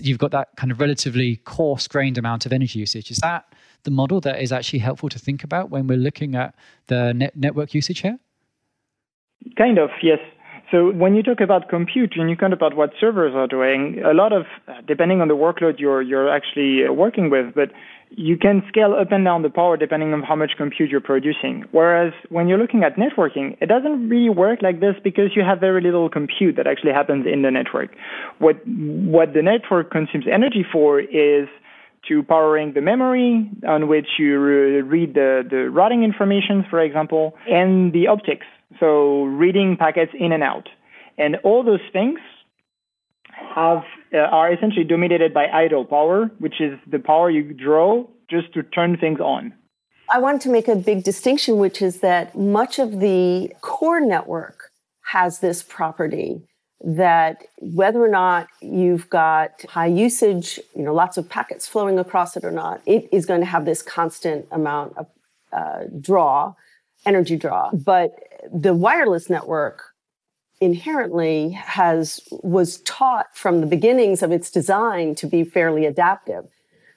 you've 0.00 0.18
got 0.18 0.30
that 0.30 0.54
kind 0.56 0.70
of 0.70 0.80
relatively 0.80 1.36
coarse 1.36 1.88
grained 1.88 2.18
amount 2.18 2.46
of 2.46 2.52
energy 2.52 2.78
usage. 2.78 3.10
Is 3.10 3.18
that 3.18 3.52
the 3.82 3.90
model 3.90 4.20
that 4.20 4.40
is 4.40 4.52
actually 4.52 4.78
helpful 4.78 5.08
to 5.08 5.18
think 5.18 5.42
about 5.42 5.70
when 5.70 5.88
we're 5.88 5.98
looking 5.98 6.36
at 6.36 6.54
the 6.86 7.12
net 7.14 7.36
network 7.36 7.74
usage 7.74 8.00
here? 8.00 8.18
Kind 9.56 9.78
of, 9.78 9.90
yes. 10.02 10.18
So 10.70 10.92
when 10.92 11.16
you 11.16 11.22
talk 11.22 11.40
about 11.40 11.68
compute 11.68 12.12
and 12.16 12.30
you 12.30 12.36
talk 12.36 12.52
about 12.52 12.76
what 12.76 12.90
servers 13.00 13.34
are 13.34 13.48
doing, 13.48 14.00
a 14.04 14.14
lot 14.14 14.32
of 14.32 14.44
uh, 14.68 14.74
depending 14.86 15.20
on 15.20 15.26
the 15.26 15.34
workload 15.34 15.80
you're 15.80 16.00
you're 16.00 16.32
actually 16.32 16.86
uh, 16.86 16.92
working 16.92 17.28
with, 17.28 17.54
but 17.54 17.70
you 18.10 18.36
can 18.36 18.62
scale 18.68 18.94
up 18.94 19.10
and 19.10 19.24
down 19.24 19.42
the 19.42 19.50
power 19.50 19.76
depending 19.76 20.12
on 20.12 20.22
how 20.22 20.36
much 20.36 20.52
compute 20.56 20.90
you're 20.90 21.00
producing. 21.00 21.64
Whereas 21.72 22.12
when 22.28 22.46
you're 22.46 22.58
looking 22.58 22.84
at 22.84 22.96
networking, 22.96 23.56
it 23.60 23.66
doesn't 23.66 24.08
really 24.08 24.30
work 24.30 24.62
like 24.62 24.80
this 24.80 24.94
because 25.02 25.30
you 25.34 25.42
have 25.42 25.58
very 25.58 25.80
little 25.80 26.08
compute 26.08 26.56
that 26.56 26.68
actually 26.68 26.92
happens 26.92 27.26
in 27.26 27.42
the 27.42 27.50
network. 27.50 27.90
What 28.38 28.56
what 28.66 29.34
the 29.34 29.42
network 29.42 29.90
consumes 29.90 30.26
energy 30.32 30.64
for 30.72 31.00
is 31.00 31.48
to 32.08 32.22
powering 32.22 32.74
the 32.74 32.80
memory 32.80 33.50
on 33.68 33.88
which 33.88 34.06
you 34.18 34.38
read 34.40 35.14
the, 35.14 35.42
the 35.50 35.68
routing 35.68 36.02
information, 36.02 36.64
for 36.70 36.80
example, 36.80 37.34
and 37.48 37.92
the 37.92 38.06
optics 38.06 38.46
so 38.78 39.24
reading 39.24 39.76
packets 39.76 40.12
in 40.18 40.32
and 40.32 40.42
out. 40.42 40.68
And 41.18 41.36
all 41.44 41.62
those 41.62 41.80
things 41.92 42.18
have 43.54 43.82
uh, 44.12 44.18
are 44.18 44.52
essentially 44.52 44.84
dominated 44.84 45.34
by 45.34 45.46
idle 45.48 45.84
power, 45.84 46.30
which 46.38 46.60
is 46.60 46.78
the 46.90 46.98
power 46.98 47.30
you 47.30 47.52
draw 47.52 48.04
just 48.28 48.52
to 48.54 48.62
turn 48.62 48.96
things 48.96 49.20
on. 49.20 49.52
I 50.12 50.18
wanted 50.18 50.40
to 50.42 50.50
make 50.50 50.66
a 50.66 50.76
big 50.76 51.04
distinction, 51.04 51.58
which 51.58 51.80
is 51.80 52.00
that 52.00 52.36
much 52.36 52.78
of 52.78 53.00
the 53.00 53.52
core 53.60 54.00
network 54.00 54.70
has 55.02 55.38
this 55.38 55.62
property 55.62 56.42
that 56.82 57.44
whether 57.58 58.02
or 58.02 58.08
not 58.08 58.48
you've 58.60 59.08
got 59.10 59.62
high 59.68 59.86
usage, 59.86 60.58
you 60.74 60.82
know, 60.82 60.94
lots 60.94 61.16
of 61.16 61.28
packets 61.28 61.68
flowing 61.68 61.98
across 61.98 62.36
it 62.36 62.44
or 62.44 62.50
not, 62.50 62.80
it 62.86 63.08
is 63.12 63.26
going 63.26 63.40
to 63.40 63.46
have 63.46 63.66
this 63.66 63.82
constant 63.82 64.46
amount 64.50 64.96
of 64.96 65.06
uh, 65.52 65.84
draw, 66.00 66.54
energy 67.04 67.36
draw. 67.36 67.70
But 67.72 68.12
the 68.52 68.74
wireless 68.74 69.28
network 69.30 69.84
inherently 70.60 71.50
has 71.50 72.20
was 72.30 72.80
taught 72.80 73.34
from 73.34 73.60
the 73.60 73.66
beginnings 73.66 74.22
of 74.22 74.30
its 74.30 74.50
design 74.50 75.14
to 75.14 75.26
be 75.26 75.42
fairly 75.42 75.86
adaptive. 75.86 76.44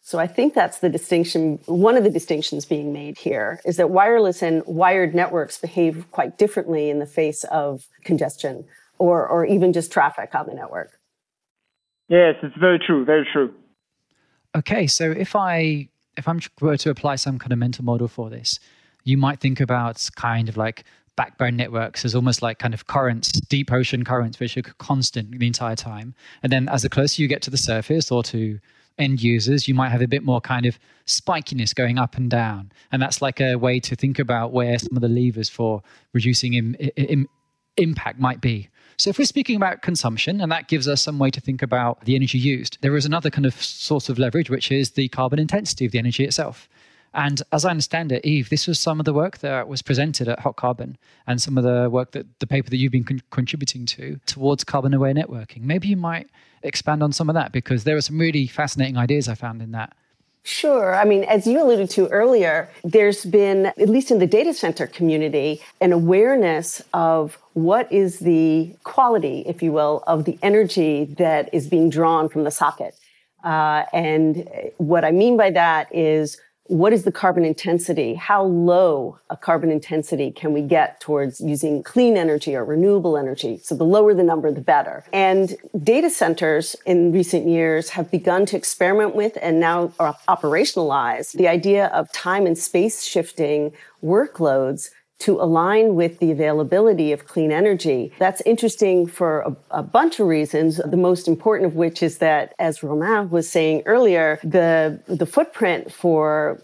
So 0.02 0.20
I 0.20 0.28
think 0.28 0.54
that's 0.54 0.80
the 0.80 0.90
distinction. 0.90 1.60
One 1.66 1.96
of 1.96 2.04
the 2.04 2.10
distinctions 2.10 2.66
being 2.66 2.92
made 2.92 3.18
here 3.18 3.62
is 3.64 3.78
that 3.78 3.90
wireless 3.90 4.42
and 4.42 4.62
wired 4.66 5.16
networks 5.16 5.58
behave 5.58 6.06
quite 6.12 6.38
differently 6.38 6.90
in 6.90 7.00
the 7.00 7.06
face 7.06 7.46
of 7.46 7.88
congestion 8.04 8.66
or, 9.00 9.26
or 9.26 9.46
even 9.46 9.72
just 9.72 9.94
traffic 9.94 10.36
on 10.36 10.46
the 10.46 10.54
network. 10.54 11.00
Yes, 12.10 12.36
it's 12.44 12.56
very 12.58 12.80
true. 12.80 13.06
Very 13.06 13.26
true. 13.32 13.54
Okay, 14.56 14.88
so 14.88 15.10
if 15.10 15.36
I 15.36 15.88
if 16.18 16.28
I'm 16.28 16.42
were 16.62 16.78
to 16.78 16.90
apply 16.90 17.16
some 17.16 17.40
kind 17.40 17.52
of 17.52 17.58
mental 17.58 17.84
model 17.86 18.08
for 18.08 18.30
this, 18.30 18.60
you 19.04 19.18
might 19.18 19.40
think 19.40 19.60
about 19.60 20.10
kind 20.16 20.48
of 20.50 20.58
like 20.58 20.84
backbone 21.16 21.56
networks 21.56 22.06
as 22.06 22.16
almost 22.16 22.42
like 22.42 22.60
kind 22.60 22.74
of 22.74 22.88
currents, 22.88 23.32
deep 23.32 23.72
ocean 23.72 24.04
currents, 24.04 24.40
which 24.40 24.58
are 24.58 24.62
constant 24.62 25.40
the 25.40 25.48
entire 25.48 25.76
time. 25.76 26.16
And 26.42 26.52
then 26.52 26.68
as 26.70 26.82
the 26.82 26.90
closer 26.90 27.22
you 27.22 27.28
get 27.28 27.42
to 27.44 27.52
the 27.52 27.58
surface 27.58 28.12
or 28.12 28.24
to 28.24 28.60
end 28.98 29.22
users, 29.22 29.68
you 29.68 29.74
might 29.74 29.90
have 29.90 30.02
a 30.02 30.08
bit 30.08 30.24
more 30.24 30.42
kind 30.42 30.66
of 30.66 30.78
spikiness 31.06 31.74
going 31.74 31.98
up 31.98 32.16
and 32.16 32.30
down. 32.30 32.72
And 32.92 33.02
that's 33.02 33.22
like 33.22 33.40
a 33.40 33.56
way 33.56 33.80
to 33.80 33.96
think 33.96 34.20
about 34.20 34.52
where 34.52 34.78
some 34.78 34.96
of 34.96 35.02
the 35.02 35.10
levers 35.10 35.50
for 35.50 35.82
reducing 36.14 36.54
Im- 36.54 36.76
Im- 36.76 37.30
impact 37.78 38.20
might 38.20 38.42
be. 38.42 38.70
So, 38.98 39.10
if 39.10 39.18
we're 39.18 39.26
speaking 39.26 39.56
about 39.56 39.82
consumption, 39.82 40.40
and 40.40 40.52
that 40.52 40.68
gives 40.68 40.88
us 40.88 41.02
some 41.02 41.18
way 41.18 41.32
to 41.32 41.42
think 41.42 41.64
about 41.64 42.06
the 42.06 42.16
energy 42.16 42.38
used, 42.38 42.78
there 42.82 42.96
is 42.96 43.06
another 43.06 43.32
kind 43.32 43.46
of 43.46 43.60
source 43.60 44.08
of 44.08 44.20
leverage, 44.20 44.52
which 44.52 44.72
is 44.72 44.92
the 44.92 45.08
carbon 45.08 45.40
intensity 45.40 45.86
of 45.86 45.92
the 45.92 45.98
energy 45.98 46.24
itself. 46.24 46.70
And 47.14 47.42
as 47.52 47.64
I 47.64 47.70
understand 47.70 48.12
it, 48.12 48.26
Eve, 48.26 48.50
this 48.50 48.68
was 48.68 48.80
some 48.80 49.00
of 49.00 49.06
the 49.06 49.14
work 49.14 49.40
that 49.40 49.68
was 49.68 49.82
presented 49.82 50.28
at 50.28 50.40
Hot 50.40 50.56
Carbon 50.56 50.98
and 51.28 51.42
some 51.42 51.58
of 51.58 51.64
the 51.64 51.90
work 51.90 52.12
that 52.12 52.26
the 52.40 52.48
paper 52.48 52.70
that 52.70 52.78
you've 52.78 52.92
been 52.92 53.04
con- 53.04 53.22
contributing 53.30 53.86
to 53.88 54.20
towards 54.26 54.64
carbon 54.64 54.94
aware 54.94 55.14
networking. 55.14 55.62
Maybe 55.62 55.88
you 55.88 55.98
might 55.98 56.30
expand 56.64 57.04
on 57.04 57.12
some 57.12 57.30
of 57.30 57.36
that 57.36 57.52
because 57.52 57.84
there 57.84 57.96
are 57.96 58.02
some 58.02 58.18
really 58.18 58.48
fascinating 58.48 58.98
ideas 58.98 59.28
I 59.28 59.36
found 59.36 59.62
in 59.62 59.72
that. 59.72 59.94
Sure. 60.46 60.94
I 60.94 61.06
mean, 61.06 61.24
as 61.24 61.48
you 61.48 61.64
alluded 61.64 61.90
to 61.92 62.10
earlier, 62.10 62.70
there's 62.84 63.24
been, 63.24 63.68
at 63.68 63.88
least 63.88 64.12
in 64.12 64.20
the 64.20 64.28
data 64.28 64.54
center 64.54 64.88
community, 64.88 65.62
an 65.80 65.94
awareness 65.94 66.82
of 66.94 67.38
what 67.54 67.90
is 67.90 68.20
the 68.20 68.76
quality, 68.84 69.44
if 69.48 69.64
you 69.64 69.72
will, 69.72 70.04
of 70.06 70.26
the 70.26 70.38
energy 70.42 71.06
that 71.18 71.50
is 71.54 71.68
being 71.68 71.90
drawn 71.90 72.28
from 72.28 72.44
the 72.44 72.52
socket. 72.52 72.94
Uh, 73.46 73.86
and 73.94 74.50
what 74.78 75.06
I 75.06 75.12
mean 75.12 75.38
by 75.38 75.50
that 75.52 75.94
is 75.96 76.38
what 76.74 76.92
is 76.92 77.04
the 77.04 77.12
carbon 77.12 77.46
intensity? 77.46 78.16
How 78.16 78.44
low 78.44 79.20
a 79.30 79.38
carbon 79.38 79.70
intensity 79.70 80.32
can 80.32 80.54
we 80.54 80.62
get 80.62 81.00
towards 81.00 81.40
using 81.40 81.84
clean 81.84 82.18
energy 82.18 82.56
or 82.56 82.66
renewable 82.66 83.16
energy? 83.16 83.60
So 83.62 83.76
the 83.76 83.84
lower 83.84 84.16
the 84.16 84.24
number, 84.24 84.52
the 84.52 84.60
better. 84.60 85.04
And 85.14 85.56
data 85.84 86.10
centers 86.10 86.76
in 86.88 87.12
recent 87.12 87.48
years 87.48 87.90
have 87.90 88.10
begun 88.10 88.48
to 88.48 88.58
experiment 88.58 89.16
with 89.16 89.38
and 89.40 89.60
now 89.60 89.90
operationalize 90.28 91.34
the 91.34 91.48
idea 91.48 91.88
of 91.88 92.12
time 92.12 92.48
and 92.48 92.58
space 92.58 93.04
shifting 93.04 93.72
workloads 94.04 94.90
to 95.20 95.40
align 95.40 95.96
with 95.96 96.20
the 96.20 96.32
availability 96.32 97.12
of 97.12 97.28
clean 97.28 97.52
energy. 97.52 98.12
That's 98.20 98.42
interesting 98.42 99.08
for 99.08 99.42
a, 99.42 99.56
a, 99.80 99.84
bunch 99.84 100.20
of 100.20 100.28
reasons. 100.28 100.82
The 100.84 100.98
most 100.98 101.28
important 101.28 101.72
of 101.72 101.76
which 101.76 102.04
is 102.04 102.18
that, 102.18 102.54
as 102.60 102.84
Romain 102.84 103.30
was 103.30 103.48
saying 103.48 103.84
earlier, 103.86 104.40
the, 104.44 105.00
the 105.08 105.26
footprint 105.26 105.94
for 105.94 106.62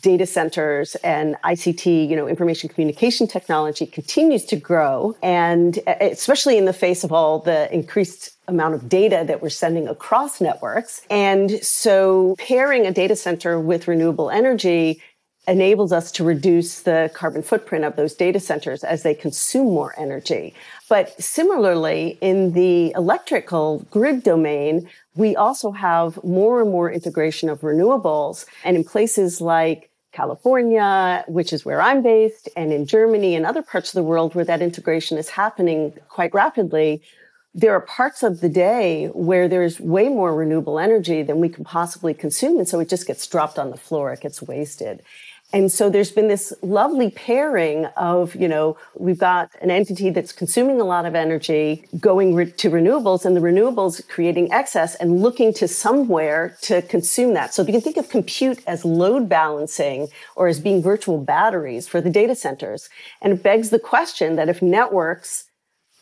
data 0.00 0.26
centers 0.26 0.94
and 0.96 1.36
ICT, 1.44 2.08
you 2.08 2.16
know, 2.16 2.28
information 2.28 2.68
communication 2.68 3.26
technology 3.26 3.86
continues 3.86 4.44
to 4.46 4.56
grow. 4.56 5.16
And 5.22 5.78
especially 5.86 6.58
in 6.58 6.64
the 6.64 6.72
face 6.72 7.04
of 7.04 7.12
all 7.12 7.40
the 7.40 7.72
increased 7.74 8.36
amount 8.48 8.74
of 8.74 8.88
data 8.88 9.24
that 9.26 9.42
we're 9.42 9.48
sending 9.48 9.88
across 9.88 10.40
networks. 10.40 11.02
And 11.10 11.50
so 11.64 12.36
pairing 12.38 12.86
a 12.86 12.92
data 12.92 13.16
center 13.16 13.58
with 13.58 13.88
renewable 13.88 14.30
energy 14.30 15.02
enables 15.48 15.92
us 15.92 16.10
to 16.12 16.24
reduce 16.24 16.80
the 16.80 17.10
carbon 17.14 17.42
footprint 17.42 17.84
of 17.84 17.96
those 17.96 18.14
data 18.14 18.40
centers 18.40 18.82
as 18.82 19.02
they 19.02 19.14
consume 19.14 19.66
more 19.66 19.94
energy. 19.98 20.54
But 20.88 21.20
similarly, 21.22 22.18
in 22.20 22.52
the 22.52 22.92
electrical 22.92 23.86
grid 23.90 24.22
domain, 24.22 24.88
we 25.14 25.36
also 25.36 25.70
have 25.70 26.22
more 26.24 26.60
and 26.60 26.70
more 26.70 26.90
integration 26.90 27.48
of 27.48 27.60
renewables. 27.60 28.44
And 28.64 28.76
in 28.76 28.84
places 28.84 29.40
like 29.40 29.90
California, 30.12 31.24
which 31.28 31.52
is 31.52 31.64
where 31.64 31.80
I'm 31.80 32.02
based, 32.02 32.48
and 32.56 32.72
in 32.72 32.86
Germany 32.86 33.34
and 33.34 33.46
other 33.46 33.62
parts 33.62 33.90
of 33.90 33.94
the 33.94 34.02
world 34.02 34.34
where 34.34 34.44
that 34.44 34.62
integration 34.62 35.18
is 35.18 35.28
happening 35.28 35.92
quite 36.08 36.34
rapidly, 36.34 37.02
there 37.54 37.72
are 37.72 37.80
parts 37.80 38.22
of 38.22 38.40
the 38.40 38.50
day 38.50 39.06
where 39.14 39.48
there's 39.48 39.80
way 39.80 40.08
more 40.08 40.34
renewable 40.34 40.78
energy 40.78 41.22
than 41.22 41.40
we 41.40 41.48
can 41.48 41.64
possibly 41.64 42.12
consume. 42.12 42.58
And 42.58 42.68
so 42.68 42.80
it 42.80 42.88
just 42.88 43.06
gets 43.06 43.26
dropped 43.26 43.58
on 43.58 43.70
the 43.70 43.78
floor. 43.78 44.12
It 44.12 44.20
gets 44.20 44.42
wasted. 44.42 45.02
And 45.52 45.70
so 45.70 45.88
there's 45.88 46.10
been 46.10 46.26
this 46.26 46.52
lovely 46.60 47.10
pairing 47.10 47.86
of, 47.96 48.34
you 48.34 48.48
know, 48.48 48.76
we've 48.98 49.18
got 49.18 49.50
an 49.62 49.70
entity 49.70 50.10
that's 50.10 50.32
consuming 50.32 50.80
a 50.80 50.84
lot 50.84 51.06
of 51.06 51.14
energy 51.14 51.84
going 52.00 52.34
re- 52.34 52.50
to 52.50 52.68
renewables 52.68 53.24
and 53.24 53.36
the 53.36 53.40
renewables 53.40 54.06
creating 54.08 54.52
excess 54.52 54.96
and 54.96 55.22
looking 55.22 55.54
to 55.54 55.68
somewhere 55.68 56.56
to 56.62 56.82
consume 56.82 57.34
that. 57.34 57.54
So 57.54 57.62
you 57.62 57.72
can 57.72 57.80
think 57.80 57.96
of 57.96 58.08
compute 58.08 58.58
as 58.66 58.84
load 58.84 59.28
balancing 59.28 60.08
or 60.34 60.48
as 60.48 60.58
being 60.58 60.82
virtual 60.82 61.18
batteries 61.18 61.86
for 61.86 62.00
the 62.00 62.10
data 62.10 62.34
centers. 62.34 62.88
And 63.22 63.32
it 63.32 63.42
begs 63.44 63.70
the 63.70 63.78
question 63.78 64.34
that 64.36 64.48
if 64.48 64.60
networks 64.60 65.44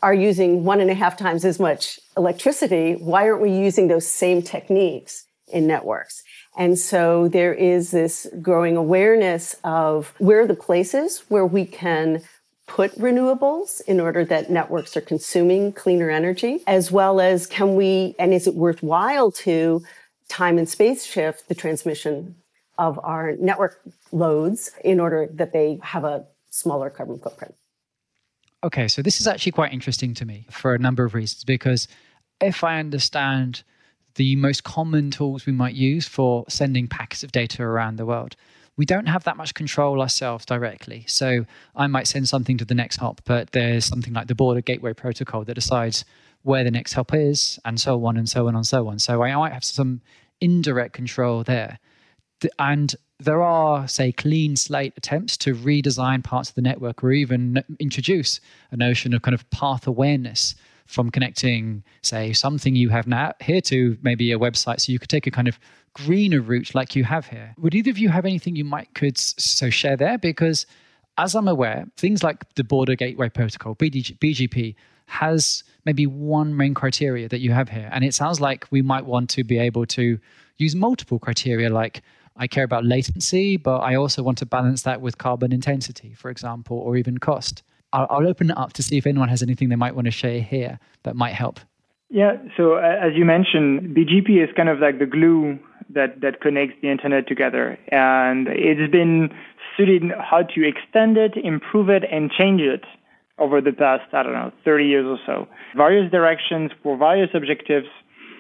are 0.03 0.15
using 0.15 0.65
one 0.65 0.81
and 0.81 0.91
a 0.91 0.95
half 0.95 1.19
times 1.19 1.45
as 1.45 1.61
much 1.61 2.01
electricity, 2.17 2.95
why 2.95 3.29
aren't 3.29 3.43
we 3.43 3.51
using 3.51 3.89
those 3.89 4.07
same 4.07 4.41
techniques 4.43 5.27
in 5.53 5.67
networks? 5.67 6.23
And 6.57 6.79
so 6.79 7.29
there 7.29 7.53
is 7.53 7.91
this 7.91 8.27
growing 8.41 8.77
awareness 8.77 9.57
of 9.65 10.15
where 10.19 10.47
the 10.47 10.55
places 10.55 11.25
where 11.29 11.47
we 11.47 11.67
can 11.67 12.23
put 12.67 12.97
renewables 12.99 13.83
in 13.87 14.01
order 14.01 14.25
that 14.25 14.51
networks 14.51 14.97
are 14.97 15.01
consuming 15.01 15.73
cleaner 15.73 16.11
energy, 16.11 16.61
as 16.67 16.91
well 16.91 17.21
as 17.21 17.47
can 17.47 17.75
we, 17.75 18.15
and 18.19 18.33
is 18.33 18.47
it 18.47 18.55
worthwhile 18.55 19.31
to 19.31 19.83
time 20.29 20.59
and 20.59 20.69
space 20.69 21.05
shift 21.05 21.49
the 21.49 21.55
transmission 21.55 22.35
of 22.79 22.99
our 23.03 23.37
network 23.37 23.81
loads 24.13 24.71
in 24.83 24.99
order 24.99 25.29
that 25.33 25.53
they 25.53 25.79
have 25.83 26.05
a 26.05 26.25
smaller 26.51 26.89
carbon 26.89 27.19
footprint? 27.19 27.55
Okay, 28.63 28.89
so 28.89 29.03
this 29.03 29.21
is 29.21 29.27
actually 29.27 29.53
quite 29.53 29.73
interesting 29.73 30.15
to 30.15 30.25
me 30.25 30.47
for 30.51 30.75
a 30.75 30.79
number 30.79 31.05
of 31.05 31.15
reasons 31.15 31.45
because 31.45 31.87
if 32.41 32.65
I 32.65 32.79
understand 32.79 33.63
the 34.17 34.37
most 34.37 34.65
common 34.65 35.11
tools 35.11 35.47
we 35.47 35.53
might 35.53 35.75
use 35.75 36.07
for 36.07 36.45
sending 36.49 36.89
packets 36.89 37.25
of 37.25 37.33
data 37.33 37.63
around 37.63 37.97
the 37.97 38.07
world, 38.07 38.37
we 38.77 38.85
don't 38.85 39.07
have 39.07 39.25
that 39.25 39.37
much 39.37 39.55
control 39.55 40.01
ourselves 40.01 40.45
directly. 40.45 41.05
So 41.07 41.47
I 41.77 41.87
might 41.87 42.07
send 42.07 42.29
something 42.29 42.59
to 42.59 42.65
the 42.65 42.75
next 42.75 42.97
hop, 42.97 43.21
but 43.25 43.53
there's 43.53 43.85
something 43.85 44.13
like 44.13 44.27
the 44.27 44.35
border 44.35 44.61
gateway 44.61 44.93
protocol 44.93 45.45
that 45.45 45.55
decides 45.55 46.05
where 46.43 46.65
the 46.65 46.71
next 46.71 46.93
hop 46.93 47.15
is, 47.15 47.59
and 47.65 47.81
so 47.81 48.05
on 48.05 48.17
and 48.17 48.29
so 48.29 48.47
on 48.49 48.55
and 48.55 48.67
so 48.67 48.89
on. 48.89 48.99
So 48.99 49.23
I 49.23 49.35
might 49.35 49.53
have 49.53 49.65
some 49.65 50.03
indirect 50.41 50.93
control 50.93 51.43
there. 51.43 51.79
And 52.59 52.95
there 53.19 53.43
are, 53.43 53.89
say, 53.89 54.13
clean 54.13 54.57
slate 54.57 54.93
attempts 54.97 55.37
to 55.39 55.55
redesign 55.55 56.23
parts 56.23 56.51
of 56.51 56.57
the 56.57 56.63
network 56.63 57.03
or 57.03 57.13
even 57.13 57.65
introduce 57.79 58.41
a 58.71 58.77
notion 58.77 59.15
of 59.15 59.23
kind 59.23 59.35
of 59.35 59.49
path 59.51 59.87
awareness 59.87 60.55
from 60.87 61.11
connecting, 61.11 61.83
say, 62.03 62.33
something 62.33 62.77
you 62.77 62.91
have 62.91 63.07
now 63.07 63.33
here 63.41 63.61
to 63.63 63.97
maybe 64.03 64.33
a 64.33 64.39
website. 64.39 64.81
So 64.81 64.93
you 64.93 64.99
could 64.99 65.09
take 65.09 65.27
a 65.27 65.31
kind 65.31 65.49
of 65.49 65.59
greener 65.95 66.41
route 66.41 66.75
like 66.75 66.95
you 66.95 67.05
have 67.05 67.27
here. 67.27 67.55
Would 67.59 67.75
either 67.75 67.91
of 67.91 67.99
you 67.99 68.09
have 68.11 68.25
anything 68.25 68.57
you 68.57 68.65
might 68.65 68.93
could 68.95 69.17
so 69.17 69.71
share 69.71 69.97
there? 69.97 70.19
Because 70.19 70.67
as 71.17 71.35
I'm 71.35 71.49
aware, 71.49 71.87
things 71.97 72.23
like 72.23 72.53
the 72.55 72.65
Border 72.65 72.97
Gateway 72.97 73.29
Protocol, 73.29 73.77
BDG, 73.77 74.19
BGP, 74.19 74.75
has 75.07 75.65
maybe 75.85 76.07
one 76.07 76.57
main 76.57 76.75
criteria 76.75 77.29
that 77.29 77.41
you 77.41 77.53
have 77.53 77.69
here. 77.69 77.89
And 77.93 78.05
it 78.05 78.15
sounds 78.15 78.41
like 78.41 78.67
we 78.71 78.83
might 78.83 79.05
want 79.05 79.31
to 79.31 79.45
be 79.45 79.59
able 79.59 79.87
to 79.87 80.19
use 80.57 80.75
multiple 80.75 81.19
criteria 81.19 81.71
like 81.71 82.03
I 82.37 82.47
care 82.47 82.65
about 82.65 82.85
latency, 82.85 83.57
but 83.57 83.79
I 83.79 83.95
also 83.95 84.23
want 84.23 84.39
to 84.39 84.47
balance 84.47 84.83
that 84.83 85.01
with 85.01 85.19
carbon 85.19 85.53
intensity, 85.53 86.15
for 86.15 86.31
example, 86.31 86.79
or 86.79 86.97
even 86.97 87.19
cost. 87.19 87.63
I'll, 87.95 88.07
I'll 88.11 88.29
open 88.29 88.51
it 88.51 88.59
up 88.59 88.73
to 88.75 88.83
see 88.83 88.99
if 88.99 89.07
anyone 89.07 89.29
has 89.29 89.43
anything 89.43 89.69
they 89.69 89.77
might 89.77 89.95
want 89.95 90.07
to 90.07 90.11
share 90.11 90.41
here 90.41 90.79
that 91.05 91.15
might 91.17 91.35
help. 91.35 91.61
Yeah, 92.11 92.37
so 92.57 92.75
as 92.77 93.13
you 93.15 93.25
mentioned, 93.25 93.97
BGP 93.97 94.43
is 94.43 94.51
kind 94.55 94.69
of 94.69 94.79
like 94.81 94.99
the 94.99 95.07
glue 95.07 95.59
that, 95.91 96.21
that 96.21 96.41
connects 96.41 96.77
the 96.83 96.91
internet 96.91 97.27
together. 97.27 97.79
And 97.89 98.49
it's 98.51 98.91
been 98.91 99.31
studied 99.75 100.03
how 100.21 100.43
to 100.43 100.69
extend 100.69 101.17
it, 101.17 101.33
improve 101.37 101.89
it, 101.89 102.03
and 102.11 102.31
change 102.31 102.61
it 102.61 102.85
over 103.39 103.61
the 103.61 103.73
past, 103.73 104.13
I 104.13 104.23
don't 104.23 104.33
know, 104.33 104.53
30 104.65 104.85
years 104.85 105.07
or 105.07 105.19
so. 105.27 105.49
Various 105.77 106.11
directions 106.11 106.71
for 106.83 106.97
various 106.97 107.31
objectives. 107.35 107.89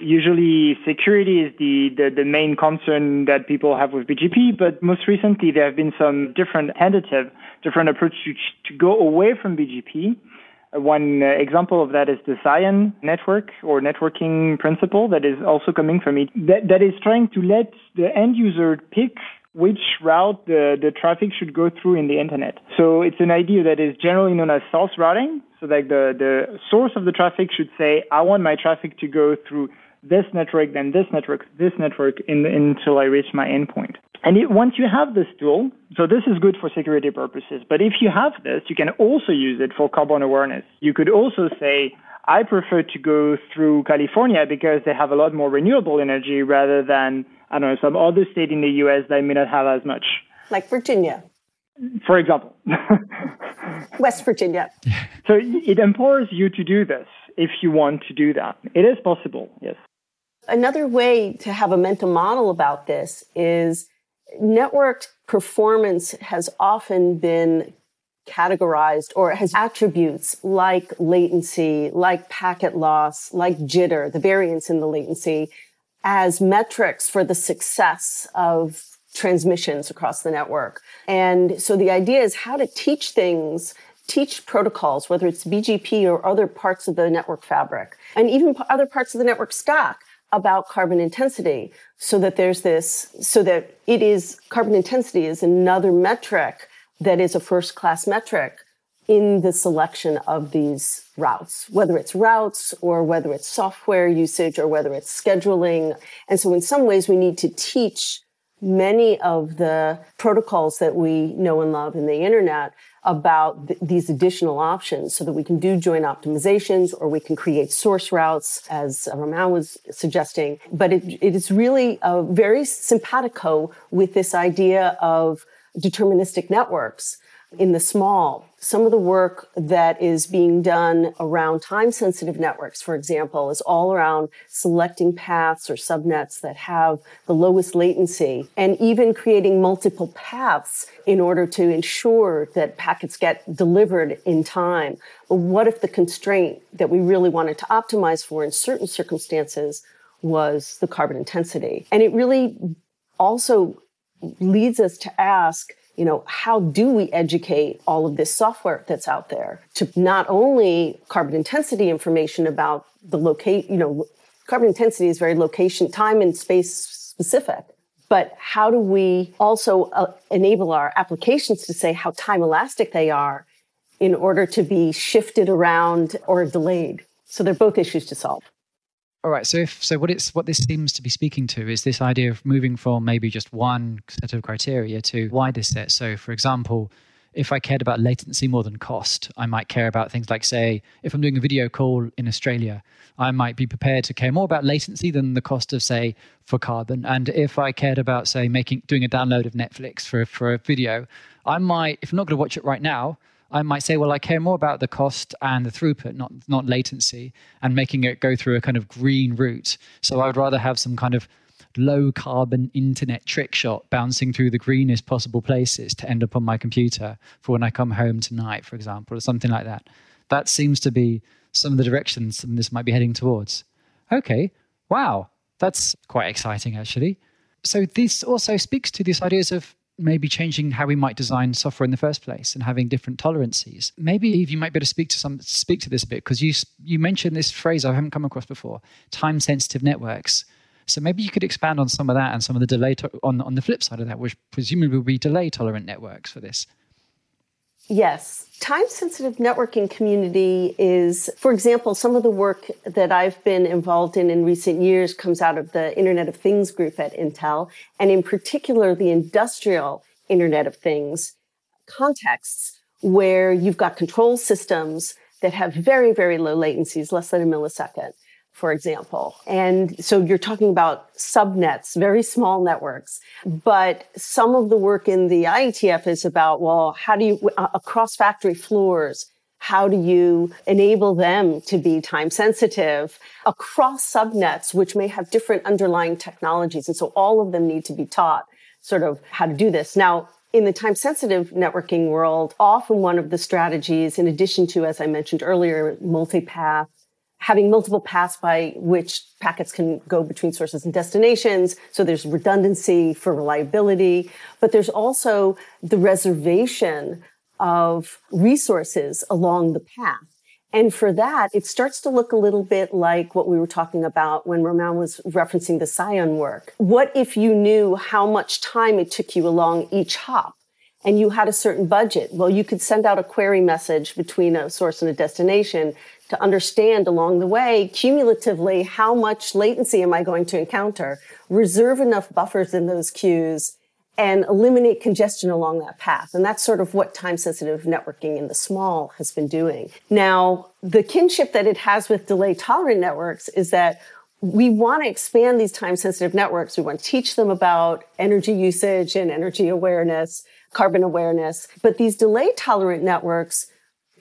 Usually 0.00 0.76
security 0.86 1.40
is 1.40 1.52
the, 1.58 1.88
the, 1.96 2.10
the, 2.14 2.24
main 2.24 2.56
concern 2.56 3.26
that 3.26 3.46
people 3.46 3.76
have 3.76 3.92
with 3.92 4.06
BGP, 4.06 4.58
but 4.58 4.82
most 4.82 5.06
recently 5.06 5.50
there 5.50 5.64
have 5.64 5.76
been 5.76 5.92
some 5.98 6.32
different 6.34 6.72
tentative, 6.78 7.30
different 7.62 7.88
approach 7.88 8.14
to, 8.24 8.34
to 8.68 8.76
go 8.76 8.98
away 8.98 9.34
from 9.40 9.56
BGP. 9.56 10.16
Uh, 10.74 10.80
one 10.80 11.22
uh, 11.22 11.26
example 11.26 11.82
of 11.82 11.92
that 11.92 12.08
is 12.08 12.18
the 12.26 12.36
SCION 12.42 12.92
network 13.02 13.50
or 13.62 13.80
networking 13.80 14.58
principle 14.58 15.08
that 15.08 15.24
is 15.24 15.36
also 15.46 15.72
coming 15.72 16.00
from 16.00 16.18
it, 16.18 16.28
that, 16.34 16.68
that 16.68 16.82
is 16.82 16.92
trying 17.02 17.28
to 17.28 17.40
let 17.40 17.72
the 17.96 18.08
end 18.16 18.36
user 18.36 18.76
pick 18.90 19.16
which 19.54 19.78
route 20.02 20.44
the, 20.46 20.76
the 20.80 20.90
traffic 20.90 21.30
should 21.38 21.54
go 21.54 21.70
through 21.70 21.94
in 21.94 22.08
the 22.08 22.20
internet. 22.20 22.58
So 22.76 23.02
it's 23.02 23.20
an 23.20 23.30
idea 23.30 23.62
that 23.62 23.78
is 23.78 23.96
generally 24.02 24.34
known 24.34 24.50
as 24.50 24.62
source 24.72 24.90
routing. 24.98 25.42
So 25.60 25.66
like 25.66 25.88
the, 25.88 26.12
the 26.18 26.58
source 26.70 26.90
of 26.96 27.04
the 27.04 27.12
traffic 27.12 27.50
should 27.56 27.70
say, 27.78 28.02
I 28.10 28.22
want 28.22 28.42
my 28.42 28.56
traffic 28.60 28.98
to 28.98 29.06
go 29.06 29.36
through 29.48 29.68
this 30.08 30.24
network, 30.32 30.72
then 30.72 30.92
this 30.92 31.06
network, 31.12 31.46
this 31.58 31.72
network 31.78 32.20
in, 32.28 32.46
until 32.46 32.98
I 32.98 33.04
reach 33.04 33.32
my 33.32 33.46
endpoint. 33.46 33.96
And 34.22 34.36
it, 34.36 34.50
once 34.50 34.74
you 34.78 34.86
have 34.90 35.14
this 35.14 35.26
tool, 35.38 35.70
so 35.96 36.06
this 36.06 36.22
is 36.26 36.38
good 36.38 36.56
for 36.60 36.70
security 36.74 37.10
purposes, 37.10 37.62
but 37.68 37.82
if 37.82 37.94
you 38.00 38.10
have 38.10 38.32
this, 38.42 38.62
you 38.68 38.76
can 38.76 38.90
also 38.90 39.32
use 39.32 39.60
it 39.60 39.72
for 39.76 39.88
carbon 39.88 40.22
awareness. 40.22 40.64
You 40.80 40.94
could 40.94 41.10
also 41.10 41.48
say, 41.60 41.94
I 42.26 42.42
prefer 42.42 42.82
to 42.82 42.98
go 42.98 43.36
through 43.52 43.84
California 43.84 44.46
because 44.48 44.80
they 44.86 44.94
have 44.94 45.10
a 45.10 45.16
lot 45.16 45.34
more 45.34 45.50
renewable 45.50 46.00
energy 46.00 46.42
rather 46.42 46.82
than 46.82 47.26
I 47.54 47.60
don't 47.60 47.70
know, 47.70 47.76
some 47.80 47.96
other 47.96 48.26
state 48.32 48.50
in 48.50 48.62
the 48.62 48.68
US 48.84 49.04
that 49.08 49.22
may 49.22 49.34
not 49.34 49.48
have 49.48 49.66
as 49.66 49.84
much. 49.86 50.04
Like 50.50 50.68
Virginia. 50.68 51.22
For 52.04 52.18
example. 52.18 52.56
West 54.00 54.24
Virginia. 54.24 54.70
So 55.26 55.38
it 55.40 55.78
empowers 55.78 56.28
you 56.32 56.48
to 56.50 56.64
do 56.64 56.84
this 56.84 57.06
if 57.36 57.50
you 57.62 57.70
want 57.70 58.02
to 58.08 58.14
do 58.14 58.32
that. 58.34 58.58
It 58.74 58.80
is 58.80 58.98
possible, 59.04 59.50
yes. 59.60 59.76
Another 60.48 60.86
way 60.86 61.32
to 61.34 61.52
have 61.52 61.72
a 61.72 61.76
mental 61.76 62.08
model 62.08 62.50
about 62.50 62.86
this 62.86 63.24
is 63.34 63.88
networked 64.40 65.08
performance 65.26 66.12
has 66.20 66.50
often 66.60 67.18
been 67.18 67.72
categorized 68.26 69.12
or 69.16 69.34
has 69.34 69.52
attributes 69.54 70.42
like 70.42 70.92
latency, 70.98 71.90
like 71.92 72.28
packet 72.28 72.76
loss, 72.76 73.32
like 73.32 73.58
jitter, 73.58 74.10
the 74.10 74.18
variance 74.18 74.70
in 74.70 74.80
the 74.80 74.88
latency, 74.88 75.50
as 76.02 76.40
metrics 76.40 77.08
for 77.08 77.24
the 77.24 77.34
success 77.34 78.26
of 78.34 78.82
transmissions 79.14 79.90
across 79.90 80.22
the 80.22 80.30
network. 80.30 80.82
And 81.06 81.60
so 81.60 81.76
the 81.76 81.90
idea 81.90 82.20
is 82.20 82.34
how 82.34 82.56
to 82.56 82.66
teach 82.66 83.10
things, 83.10 83.74
teach 84.06 84.44
protocols, 84.44 85.08
whether 85.08 85.26
it's 85.26 85.44
BGP 85.44 86.04
or 86.04 86.24
other 86.26 86.46
parts 86.46 86.88
of 86.88 86.96
the 86.96 87.08
network 87.08 87.44
fabric, 87.44 87.96
and 88.16 88.28
even 88.28 88.56
other 88.68 88.86
parts 88.86 89.14
of 89.14 89.18
the 89.18 89.24
network 89.24 89.52
stack 89.52 90.00
about 90.34 90.68
carbon 90.68 90.98
intensity 90.98 91.72
so 91.96 92.18
that 92.18 92.34
there's 92.36 92.62
this, 92.62 93.14
so 93.20 93.42
that 93.44 93.78
it 93.86 94.02
is 94.02 94.38
carbon 94.48 94.74
intensity 94.74 95.26
is 95.26 95.42
another 95.42 95.92
metric 95.92 96.68
that 97.00 97.20
is 97.20 97.34
a 97.34 97.40
first 97.40 97.76
class 97.76 98.06
metric 98.06 98.58
in 99.06 99.42
the 99.42 99.52
selection 99.52 100.18
of 100.26 100.50
these 100.50 101.04
routes, 101.16 101.66
whether 101.70 101.96
it's 101.96 102.14
routes 102.14 102.74
or 102.80 103.04
whether 103.04 103.32
it's 103.32 103.46
software 103.46 104.08
usage 104.08 104.58
or 104.58 104.66
whether 104.66 104.92
it's 104.92 105.22
scheduling. 105.22 105.96
And 106.28 106.40
so 106.40 106.52
in 106.52 106.60
some 106.60 106.84
ways 106.84 107.08
we 107.08 107.16
need 107.16 107.38
to 107.38 107.48
teach 107.48 108.20
many 108.60 109.20
of 109.20 109.58
the 109.58 110.00
protocols 110.18 110.78
that 110.78 110.94
we 110.96 111.34
know 111.34 111.60
and 111.60 111.72
love 111.72 111.94
in 111.94 112.06
the 112.06 112.22
internet 112.22 112.72
about 113.04 113.68
th- 113.68 113.78
these 113.80 114.08
additional 114.08 114.58
options 114.58 115.14
so 115.14 115.24
that 115.24 115.32
we 115.32 115.44
can 115.44 115.58
do 115.58 115.76
joint 115.76 116.04
optimizations 116.04 116.94
or 116.98 117.08
we 117.08 117.20
can 117.20 117.36
create 117.36 117.70
source 117.70 118.12
routes 118.12 118.62
as 118.70 119.08
Romain 119.14 119.50
was 119.50 119.78
suggesting. 119.90 120.58
But 120.72 120.92
it, 120.92 121.18
it 121.22 121.34
is 121.34 121.50
really 121.50 121.98
very 122.02 122.64
simpatico 122.64 123.70
with 123.90 124.14
this 124.14 124.34
idea 124.34 124.96
of 125.00 125.44
deterministic 125.78 126.50
networks 126.50 127.18
in 127.58 127.72
the 127.72 127.80
small. 127.80 128.48
Some 128.64 128.86
of 128.86 128.92
the 128.92 128.96
work 128.96 129.50
that 129.56 130.00
is 130.00 130.26
being 130.26 130.62
done 130.62 131.12
around 131.20 131.60
time 131.60 131.92
sensitive 131.92 132.40
networks, 132.40 132.80
for 132.80 132.94
example, 132.94 133.50
is 133.50 133.60
all 133.60 133.92
around 133.92 134.30
selecting 134.48 135.14
paths 135.14 135.68
or 135.68 135.74
subnets 135.74 136.40
that 136.40 136.56
have 136.56 137.00
the 137.26 137.34
lowest 137.34 137.74
latency 137.74 138.48
and 138.56 138.80
even 138.80 139.12
creating 139.12 139.60
multiple 139.60 140.08
paths 140.14 140.86
in 141.04 141.20
order 141.20 141.46
to 141.46 141.68
ensure 141.68 142.48
that 142.54 142.78
packets 142.78 143.18
get 143.18 143.44
delivered 143.54 144.18
in 144.24 144.42
time. 144.42 144.96
But 145.28 145.34
what 145.34 145.68
if 145.68 145.82
the 145.82 145.88
constraint 145.88 146.62
that 146.72 146.88
we 146.88 147.00
really 147.00 147.28
wanted 147.28 147.58
to 147.58 147.66
optimize 147.66 148.24
for 148.24 148.42
in 148.42 148.50
certain 148.50 148.86
circumstances 148.86 149.82
was 150.22 150.78
the 150.80 150.88
carbon 150.88 151.18
intensity? 151.18 151.86
And 151.92 152.02
it 152.02 152.14
really 152.14 152.56
also 153.18 153.82
leads 154.40 154.80
us 154.80 154.96
to 154.96 155.20
ask, 155.20 155.74
you 155.96 156.04
know, 156.04 156.24
how 156.26 156.60
do 156.60 156.90
we 156.90 157.10
educate 157.12 157.80
all 157.86 158.06
of 158.06 158.16
this 158.16 158.34
software 158.34 158.84
that's 158.86 159.06
out 159.06 159.28
there 159.28 159.60
to 159.74 159.88
not 159.96 160.26
only 160.28 161.00
carbon 161.08 161.34
intensity 161.34 161.88
information 161.90 162.46
about 162.46 162.86
the 163.02 163.18
locate, 163.18 163.70
you 163.70 163.76
know, 163.76 164.06
carbon 164.46 164.68
intensity 164.68 165.08
is 165.08 165.18
very 165.18 165.34
location, 165.34 165.90
time 165.90 166.20
and 166.20 166.36
space 166.36 166.74
specific. 166.74 167.64
But 168.08 168.34
how 168.38 168.70
do 168.70 168.78
we 168.78 169.34
also 169.40 169.84
uh, 169.84 170.12
enable 170.30 170.72
our 170.72 170.92
applications 170.96 171.62
to 171.66 171.72
say 171.72 171.92
how 171.92 172.12
time 172.16 172.42
elastic 172.42 172.92
they 172.92 173.10
are 173.10 173.46
in 174.00 174.14
order 174.14 174.46
to 174.46 174.62
be 174.62 174.92
shifted 174.92 175.48
around 175.48 176.16
or 176.26 176.44
delayed? 176.44 177.04
So 177.26 177.42
they're 177.42 177.54
both 177.54 177.78
issues 177.78 178.06
to 178.06 178.14
solve. 178.14 178.42
All 179.24 179.30
right. 179.30 179.46
So 179.46 179.56
if 179.56 179.82
so, 179.82 179.98
what 179.98 180.10
it's 180.10 180.34
what 180.34 180.44
this 180.44 180.58
seems 180.58 180.92
to 180.92 181.02
be 181.02 181.08
speaking 181.08 181.46
to 181.46 181.66
is 181.66 181.82
this 181.82 182.02
idea 182.02 182.30
of 182.30 182.44
moving 182.44 182.76
from 182.76 183.06
maybe 183.06 183.30
just 183.30 183.50
one 183.54 184.00
set 184.06 184.34
of 184.34 184.42
criteria 184.42 185.00
to 185.00 185.30
wider 185.30 185.62
set. 185.62 185.90
So, 185.90 186.18
for 186.18 186.32
example, 186.32 186.92
if 187.32 187.50
I 187.50 187.58
cared 187.58 187.80
about 187.80 188.00
latency 188.00 188.48
more 188.48 188.62
than 188.62 188.76
cost, 188.76 189.32
I 189.38 189.46
might 189.46 189.68
care 189.68 189.86
about 189.86 190.12
things 190.12 190.28
like, 190.28 190.44
say, 190.44 190.82
if 191.02 191.14
I'm 191.14 191.22
doing 191.22 191.38
a 191.38 191.40
video 191.40 191.70
call 191.70 192.10
in 192.18 192.28
Australia, 192.28 192.82
I 193.18 193.30
might 193.30 193.56
be 193.56 193.66
prepared 193.66 194.04
to 194.04 194.14
care 194.14 194.30
more 194.30 194.44
about 194.44 194.62
latency 194.62 195.10
than 195.10 195.32
the 195.32 195.40
cost 195.40 195.72
of, 195.72 195.82
say, 195.82 196.14
for 196.44 196.58
carbon. 196.58 197.06
And 197.06 197.30
if 197.30 197.58
I 197.58 197.72
cared 197.72 197.98
about, 197.98 198.28
say, 198.28 198.46
making 198.48 198.82
doing 198.88 199.04
a 199.04 199.08
download 199.08 199.46
of 199.46 199.54
Netflix 199.54 200.02
for 200.02 200.26
for 200.26 200.52
a 200.52 200.58
video, 200.58 201.06
I 201.46 201.56
might, 201.56 201.98
if 202.02 202.12
I'm 202.12 202.16
not 202.16 202.26
going 202.26 202.36
to 202.36 202.40
watch 202.40 202.58
it 202.58 202.64
right 202.64 202.82
now, 202.82 203.16
I 203.54 203.62
might 203.62 203.84
say, 203.84 203.96
well, 203.96 204.10
I 204.10 204.18
care 204.18 204.40
more 204.40 204.56
about 204.56 204.80
the 204.80 204.88
cost 204.88 205.32
and 205.40 205.64
the 205.64 205.70
throughput, 205.70 206.16
not 206.16 206.32
not 206.48 206.66
latency, 206.66 207.32
and 207.62 207.74
making 207.74 208.02
it 208.02 208.20
go 208.20 208.34
through 208.34 208.56
a 208.56 208.60
kind 208.60 208.76
of 208.76 208.88
green 208.88 209.36
route. 209.36 209.78
So 210.02 210.20
I 210.20 210.26
would 210.26 210.36
rather 210.36 210.58
have 210.58 210.78
some 210.78 210.96
kind 210.96 211.14
of 211.14 211.28
low 211.76 212.12
carbon 212.12 212.70
internet 212.74 213.24
trick 213.26 213.54
shot 213.54 213.88
bouncing 213.90 214.32
through 214.32 214.50
the 214.50 214.58
greenest 214.58 215.06
possible 215.06 215.40
places 215.40 215.94
to 215.94 216.08
end 216.08 216.22
up 216.22 216.36
on 216.36 216.42
my 216.42 216.58
computer 216.58 217.16
for 217.40 217.52
when 217.52 217.62
I 217.62 217.70
come 217.70 217.92
home 217.92 218.20
tonight, 218.20 218.64
for 218.64 218.76
example, 218.76 219.16
or 219.16 219.20
something 219.20 219.50
like 219.50 219.64
that. 219.64 219.88
That 220.30 220.48
seems 220.48 220.80
to 220.80 220.90
be 220.90 221.22
some 221.52 221.72
of 221.72 221.78
the 221.78 221.84
directions 221.84 222.44
this 222.46 222.72
might 222.72 222.84
be 222.84 222.92
heading 222.92 223.12
towards. 223.12 223.64
Okay, 224.10 224.50
wow, 224.88 225.30
that's 225.60 225.94
quite 226.08 226.26
exciting 226.26 226.76
actually. 226.76 227.18
So 227.62 227.86
this 227.86 228.22
also 228.24 228.56
speaks 228.56 228.90
to 228.92 229.04
these 229.04 229.22
ideas 229.22 229.52
of 229.52 229.74
maybe 229.98 230.28
changing 230.28 230.72
how 230.72 230.86
we 230.86 230.96
might 230.96 231.16
design 231.16 231.54
software 231.54 231.84
in 231.84 231.90
the 231.90 231.96
first 231.96 232.22
place 232.22 232.54
and 232.54 232.62
having 232.62 232.88
different 232.88 233.18
tolerances. 233.18 233.92
Maybe 233.96 234.28
Eve, 234.28 234.50
you 234.50 234.58
might 234.58 234.72
be 234.72 234.78
able 234.78 234.84
to 234.84 234.88
speak 234.88 235.08
to 235.10 235.18
some 235.18 235.40
speak 235.40 235.80
to 235.80 235.90
this 235.90 236.04
a 236.04 236.06
bit 236.06 236.24
because 236.24 236.42
you 236.42 236.52
you 236.82 236.98
mentioned 236.98 237.36
this 237.36 237.50
phrase 237.50 237.84
I 237.84 237.94
haven't 237.94 238.10
come 238.10 238.24
across 238.24 238.46
before: 238.46 238.80
time 239.10 239.40
sensitive 239.40 239.82
networks. 239.82 240.44
So 240.86 241.00
maybe 241.00 241.22
you 241.22 241.30
could 241.30 241.44
expand 241.44 241.80
on 241.80 241.88
some 241.88 242.10
of 242.10 242.16
that 242.16 242.34
and 242.34 242.44
some 242.44 242.56
of 242.56 242.60
the 242.60 242.66
delay 242.66 242.94
to- 242.96 243.10
on 243.22 243.40
on 243.40 243.54
the 243.54 243.62
flip 243.62 243.82
side 243.82 244.00
of 244.00 244.08
that, 244.08 244.18
which 244.18 244.36
presumably 244.50 244.98
will 244.98 245.04
be 245.04 245.18
delay 245.18 245.48
tolerant 245.48 245.86
networks 245.86 246.30
for 246.30 246.40
this. 246.40 246.66
Yes. 247.88 248.46
Time 248.60 248.88
sensitive 248.88 249.36
networking 249.36 249.90
community 249.90 250.74
is, 250.78 251.28
for 251.36 251.52
example, 251.52 251.94
some 251.94 252.16
of 252.16 252.22
the 252.22 252.30
work 252.30 252.66
that 252.84 253.12
I've 253.12 253.42
been 253.44 253.66
involved 253.66 254.16
in 254.16 254.30
in 254.30 254.44
recent 254.44 254.80
years 254.80 255.12
comes 255.12 255.42
out 255.42 255.58
of 255.58 255.72
the 255.72 255.96
Internet 255.98 256.28
of 256.28 256.36
Things 256.36 256.70
group 256.70 256.98
at 256.98 257.14
Intel, 257.14 257.68
and 258.00 258.10
in 258.10 258.22
particular, 258.22 258.94
the 258.94 259.10
industrial 259.10 260.02
Internet 260.28 260.66
of 260.66 260.76
Things 260.76 261.34
contexts 261.86 262.80
where 263.02 263.52
you've 263.52 263.76
got 263.76 263.98
control 263.98 264.38
systems 264.38 265.14
that 265.42 265.52
have 265.52 265.74
very, 265.74 266.12
very 266.12 266.38
low 266.38 266.56
latencies, 266.56 267.12
less 267.12 267.28
than 267.28 267.42
a 267.42 267.44
millisecond 267.44 268.12
for 268.54 268.70
example. 268.70 269.34
And 269.48 270.02
so 270.02 270.22
you're 270.22 270.38
talking 270.38 270.70
about 270.70 271.12
subnets, 271.14 271.98
very 271.98 272.22
small 272.22 272.62
networks. 272.62 273.20
But 273.44 274.06
some 274.16 274.54
of 274.54 274.70
the 274.70 274.76
work 274.76 275.08
in 275.08 275.26
the 275.26 275.44
IETF 275.44 276.06
is 276.06 276.24
about, 276.24 276.62
well, 276.62 276.92
how 276.92 277.16
do 277.16 277.24
you, 277.24 277.50
uh, 277.58 277.66
across 277.74 278.14
factory 278.14 278.54
floors, 278.54 279.26
how 279.58 279.88
do 279.88 280.00
you 280.00 280.52
enable 280.68 281.16
them 281.16 281.62
to 281.62 281.78
be 281.78 282.00
time 282.00 282.30
sensitive 282.30 283.18
across 283.44 284.10
subnets, 284.10 284.72
which 284.72 284.94
may 284.94 285.08
have 285.08 285.30
different 285.30 285.64
underlying 285.66 286.16
technologies? 286.16 286.86
And 286.86 286.96
so 286.96 287.06
all 287.16 287.40
of 287.40 287.50
them 287.50 287.66
need 287.66 287.84
to 287.86 287.92
be 287.92 288.06
taught 288.06 288.44
sort 288.82 289.02
of 289.02 289.20
how 289.30 289.46
to 289.46 289.54
do 289.54 289.70
this. 289.70 289.96
Now, 289.96 290.28
in 290.52 290.64
the 290.64 290.72
time 290.72 290.94
sensitive 290.94 291.50
networking 291.50 292.08
world, 292.08 292.54
often 292.60 292.98
one 292.98 293.18
of 293.18 293.30
the 293.30 293.38
strategies, 293.38 294.16
in 294.16 294.28
addition 294.28 294.68
to, 294.68 294.86
as 294.86 295.00
I 295.00 295.06
mentioned 295.06 295.42
earlier, 295.42 295.96
multipath 295.96 296.86
having 297.44 297.68
multiple 297.68 298.00
paths 298.00 298.38
by 298.38 298.72
which 298.76 299.22
packets 299.38 299.70
can 299.70 300.00
go 300.08 300.24
between 300.24 300.50
sources 300.50 300.86
and 300.86 300.94
destinations. 300.94 301.76
So 301.92 302.02
there's 302.02 302.24
redundancy 302.24 303.12
for 303.12 303.34
reliability, 303.34 304.30
but 304.60 304.72
there's 304.72 304.88
also 304.88 305.58
the 305.82 305.98
reservation 305.98 307.22
of 307.60 308.18
resources 308.32 309.24
along 309.28 309.74
the 309.74 309.80
path. 309.80 310.24
And 310.72 310.92
for 310.92 311.12
that, 311.12 311.50
it 311.52 311.66
starts 311.66 312.00
to 312.00 312.08
look 312.08 312.32
a 312.32 312.36
little 312.36 312.64
bit 312.64 312.94
like 312.94 313.34
what 313.34 313.46
we 313.46 313.58
were 313.58 313.66
talking 313.66 314.04
about 314.04 314.46
when 314.46 314.62
Romain 314.62 314.96
was 314.96 315.20
referencing 315.26 315.80
the 315.80 315.86
Scion 315.86 316.38
work. 316.38 316.72
What 316.78 317.12
if 317.14 317.36
you 317.36 317.54
knew 317.54 317.94
how 317.96 318.26
much 318.26 318.62
time 318.62 318.98
it 318.98 319.10
took 319.10 319.36
you 319.36 319.46
along 319.46 319.88
each 319.92 320.16
hop? 320.16 320.54
and 321.04 321.20
you 321.20 321.30
had 321.30 321.48
a 321.48 321.52
certain 321.52 321.86
budget. 321.86 322.30
Well, 322.32 322.48
you 322.48 322.64
could 322.64 322.80
send 322.80 323.04
out 323.04 323.18
a 323.18 323.22
query 323.22 323.60
message 323.60 324.16
between 324.16 324.56
a 324.56 324.70
source 324.70 325.02
and 325.02 325.10
a 325.10 325.14
destination 325.14 325.94
to 326.28 326.42
understand 326.42 327.06
along 327.06 327.38
the 327.38 327.46
way, 327.46 327.90
cumulatively, 327.92 328.82
how 328.82 329.14
much 329.14 329.54
latency 329.54 330.02
am 330.02 330.14
I 330.14 330.22
going 330.22 330.46
to 330.46 330.58
encounter? 330.58 331.18
Reserve 331.48 332.00
enough 332.00 332.32
buffers 332.32 332.72
in 332.72 332.86
those 332.86 333.10
queues 333.10 333.76
and 334.16 334.44
eliminate 334.44 335.00
congestion 335.00 335.50
along 335.50 335.80
that 335.80 335.98
path. 335.98 336.34
And 336.34 336.44
that's 336.44 336.62
sort 336.62 336.80
of 336.80 336.94
what 336.94 337.14
time 337.14 337.36
sensitive 337.36 337.82
networking 337.82 338.38
in 338.38 338.48
the 338.48 338.54
small 338.54 339.12
has 339.18 339.32
been 339.32 339.48
doing. 339.48 339.90
Now, 340.08 340.70
the 340.82 341.02
kinship 341.02 341.52
that 341.52 341.66
it 341.66 341.78
has 341.78 342.08
with 342.08 342.26
delay 342.26 342.54
tolerant 342.54 343.00
networks 343.00 343.48
is 343.50 343.70
that 343.70 344.00
we 344.40 344.68
want 344.70 345.02
to 345.02 345.08
expand 345.08 345.58
these 345.58 345.72
time 345.72 345.96
sensitive 345.96 346.34
networks. 346.34 346.76
We 346.76 346.82
want 346.84 347.00
to 347.00 347.04
teach 347.04 347.34
them 347.34 347.50
about 347.50 348.04
energy 348.18 348.52
usage 348.52 349.16
and 349.16 349.30
energy 349.30 349.68
awareness, 349.68 350.44
carbon 350.72 351.02
awareness. 351.02 351.66
But 351.82 351.98
these 351.98 352.16
delay 352.16 352.50
tolerant 352.56 353.02
networks 353.02 353.66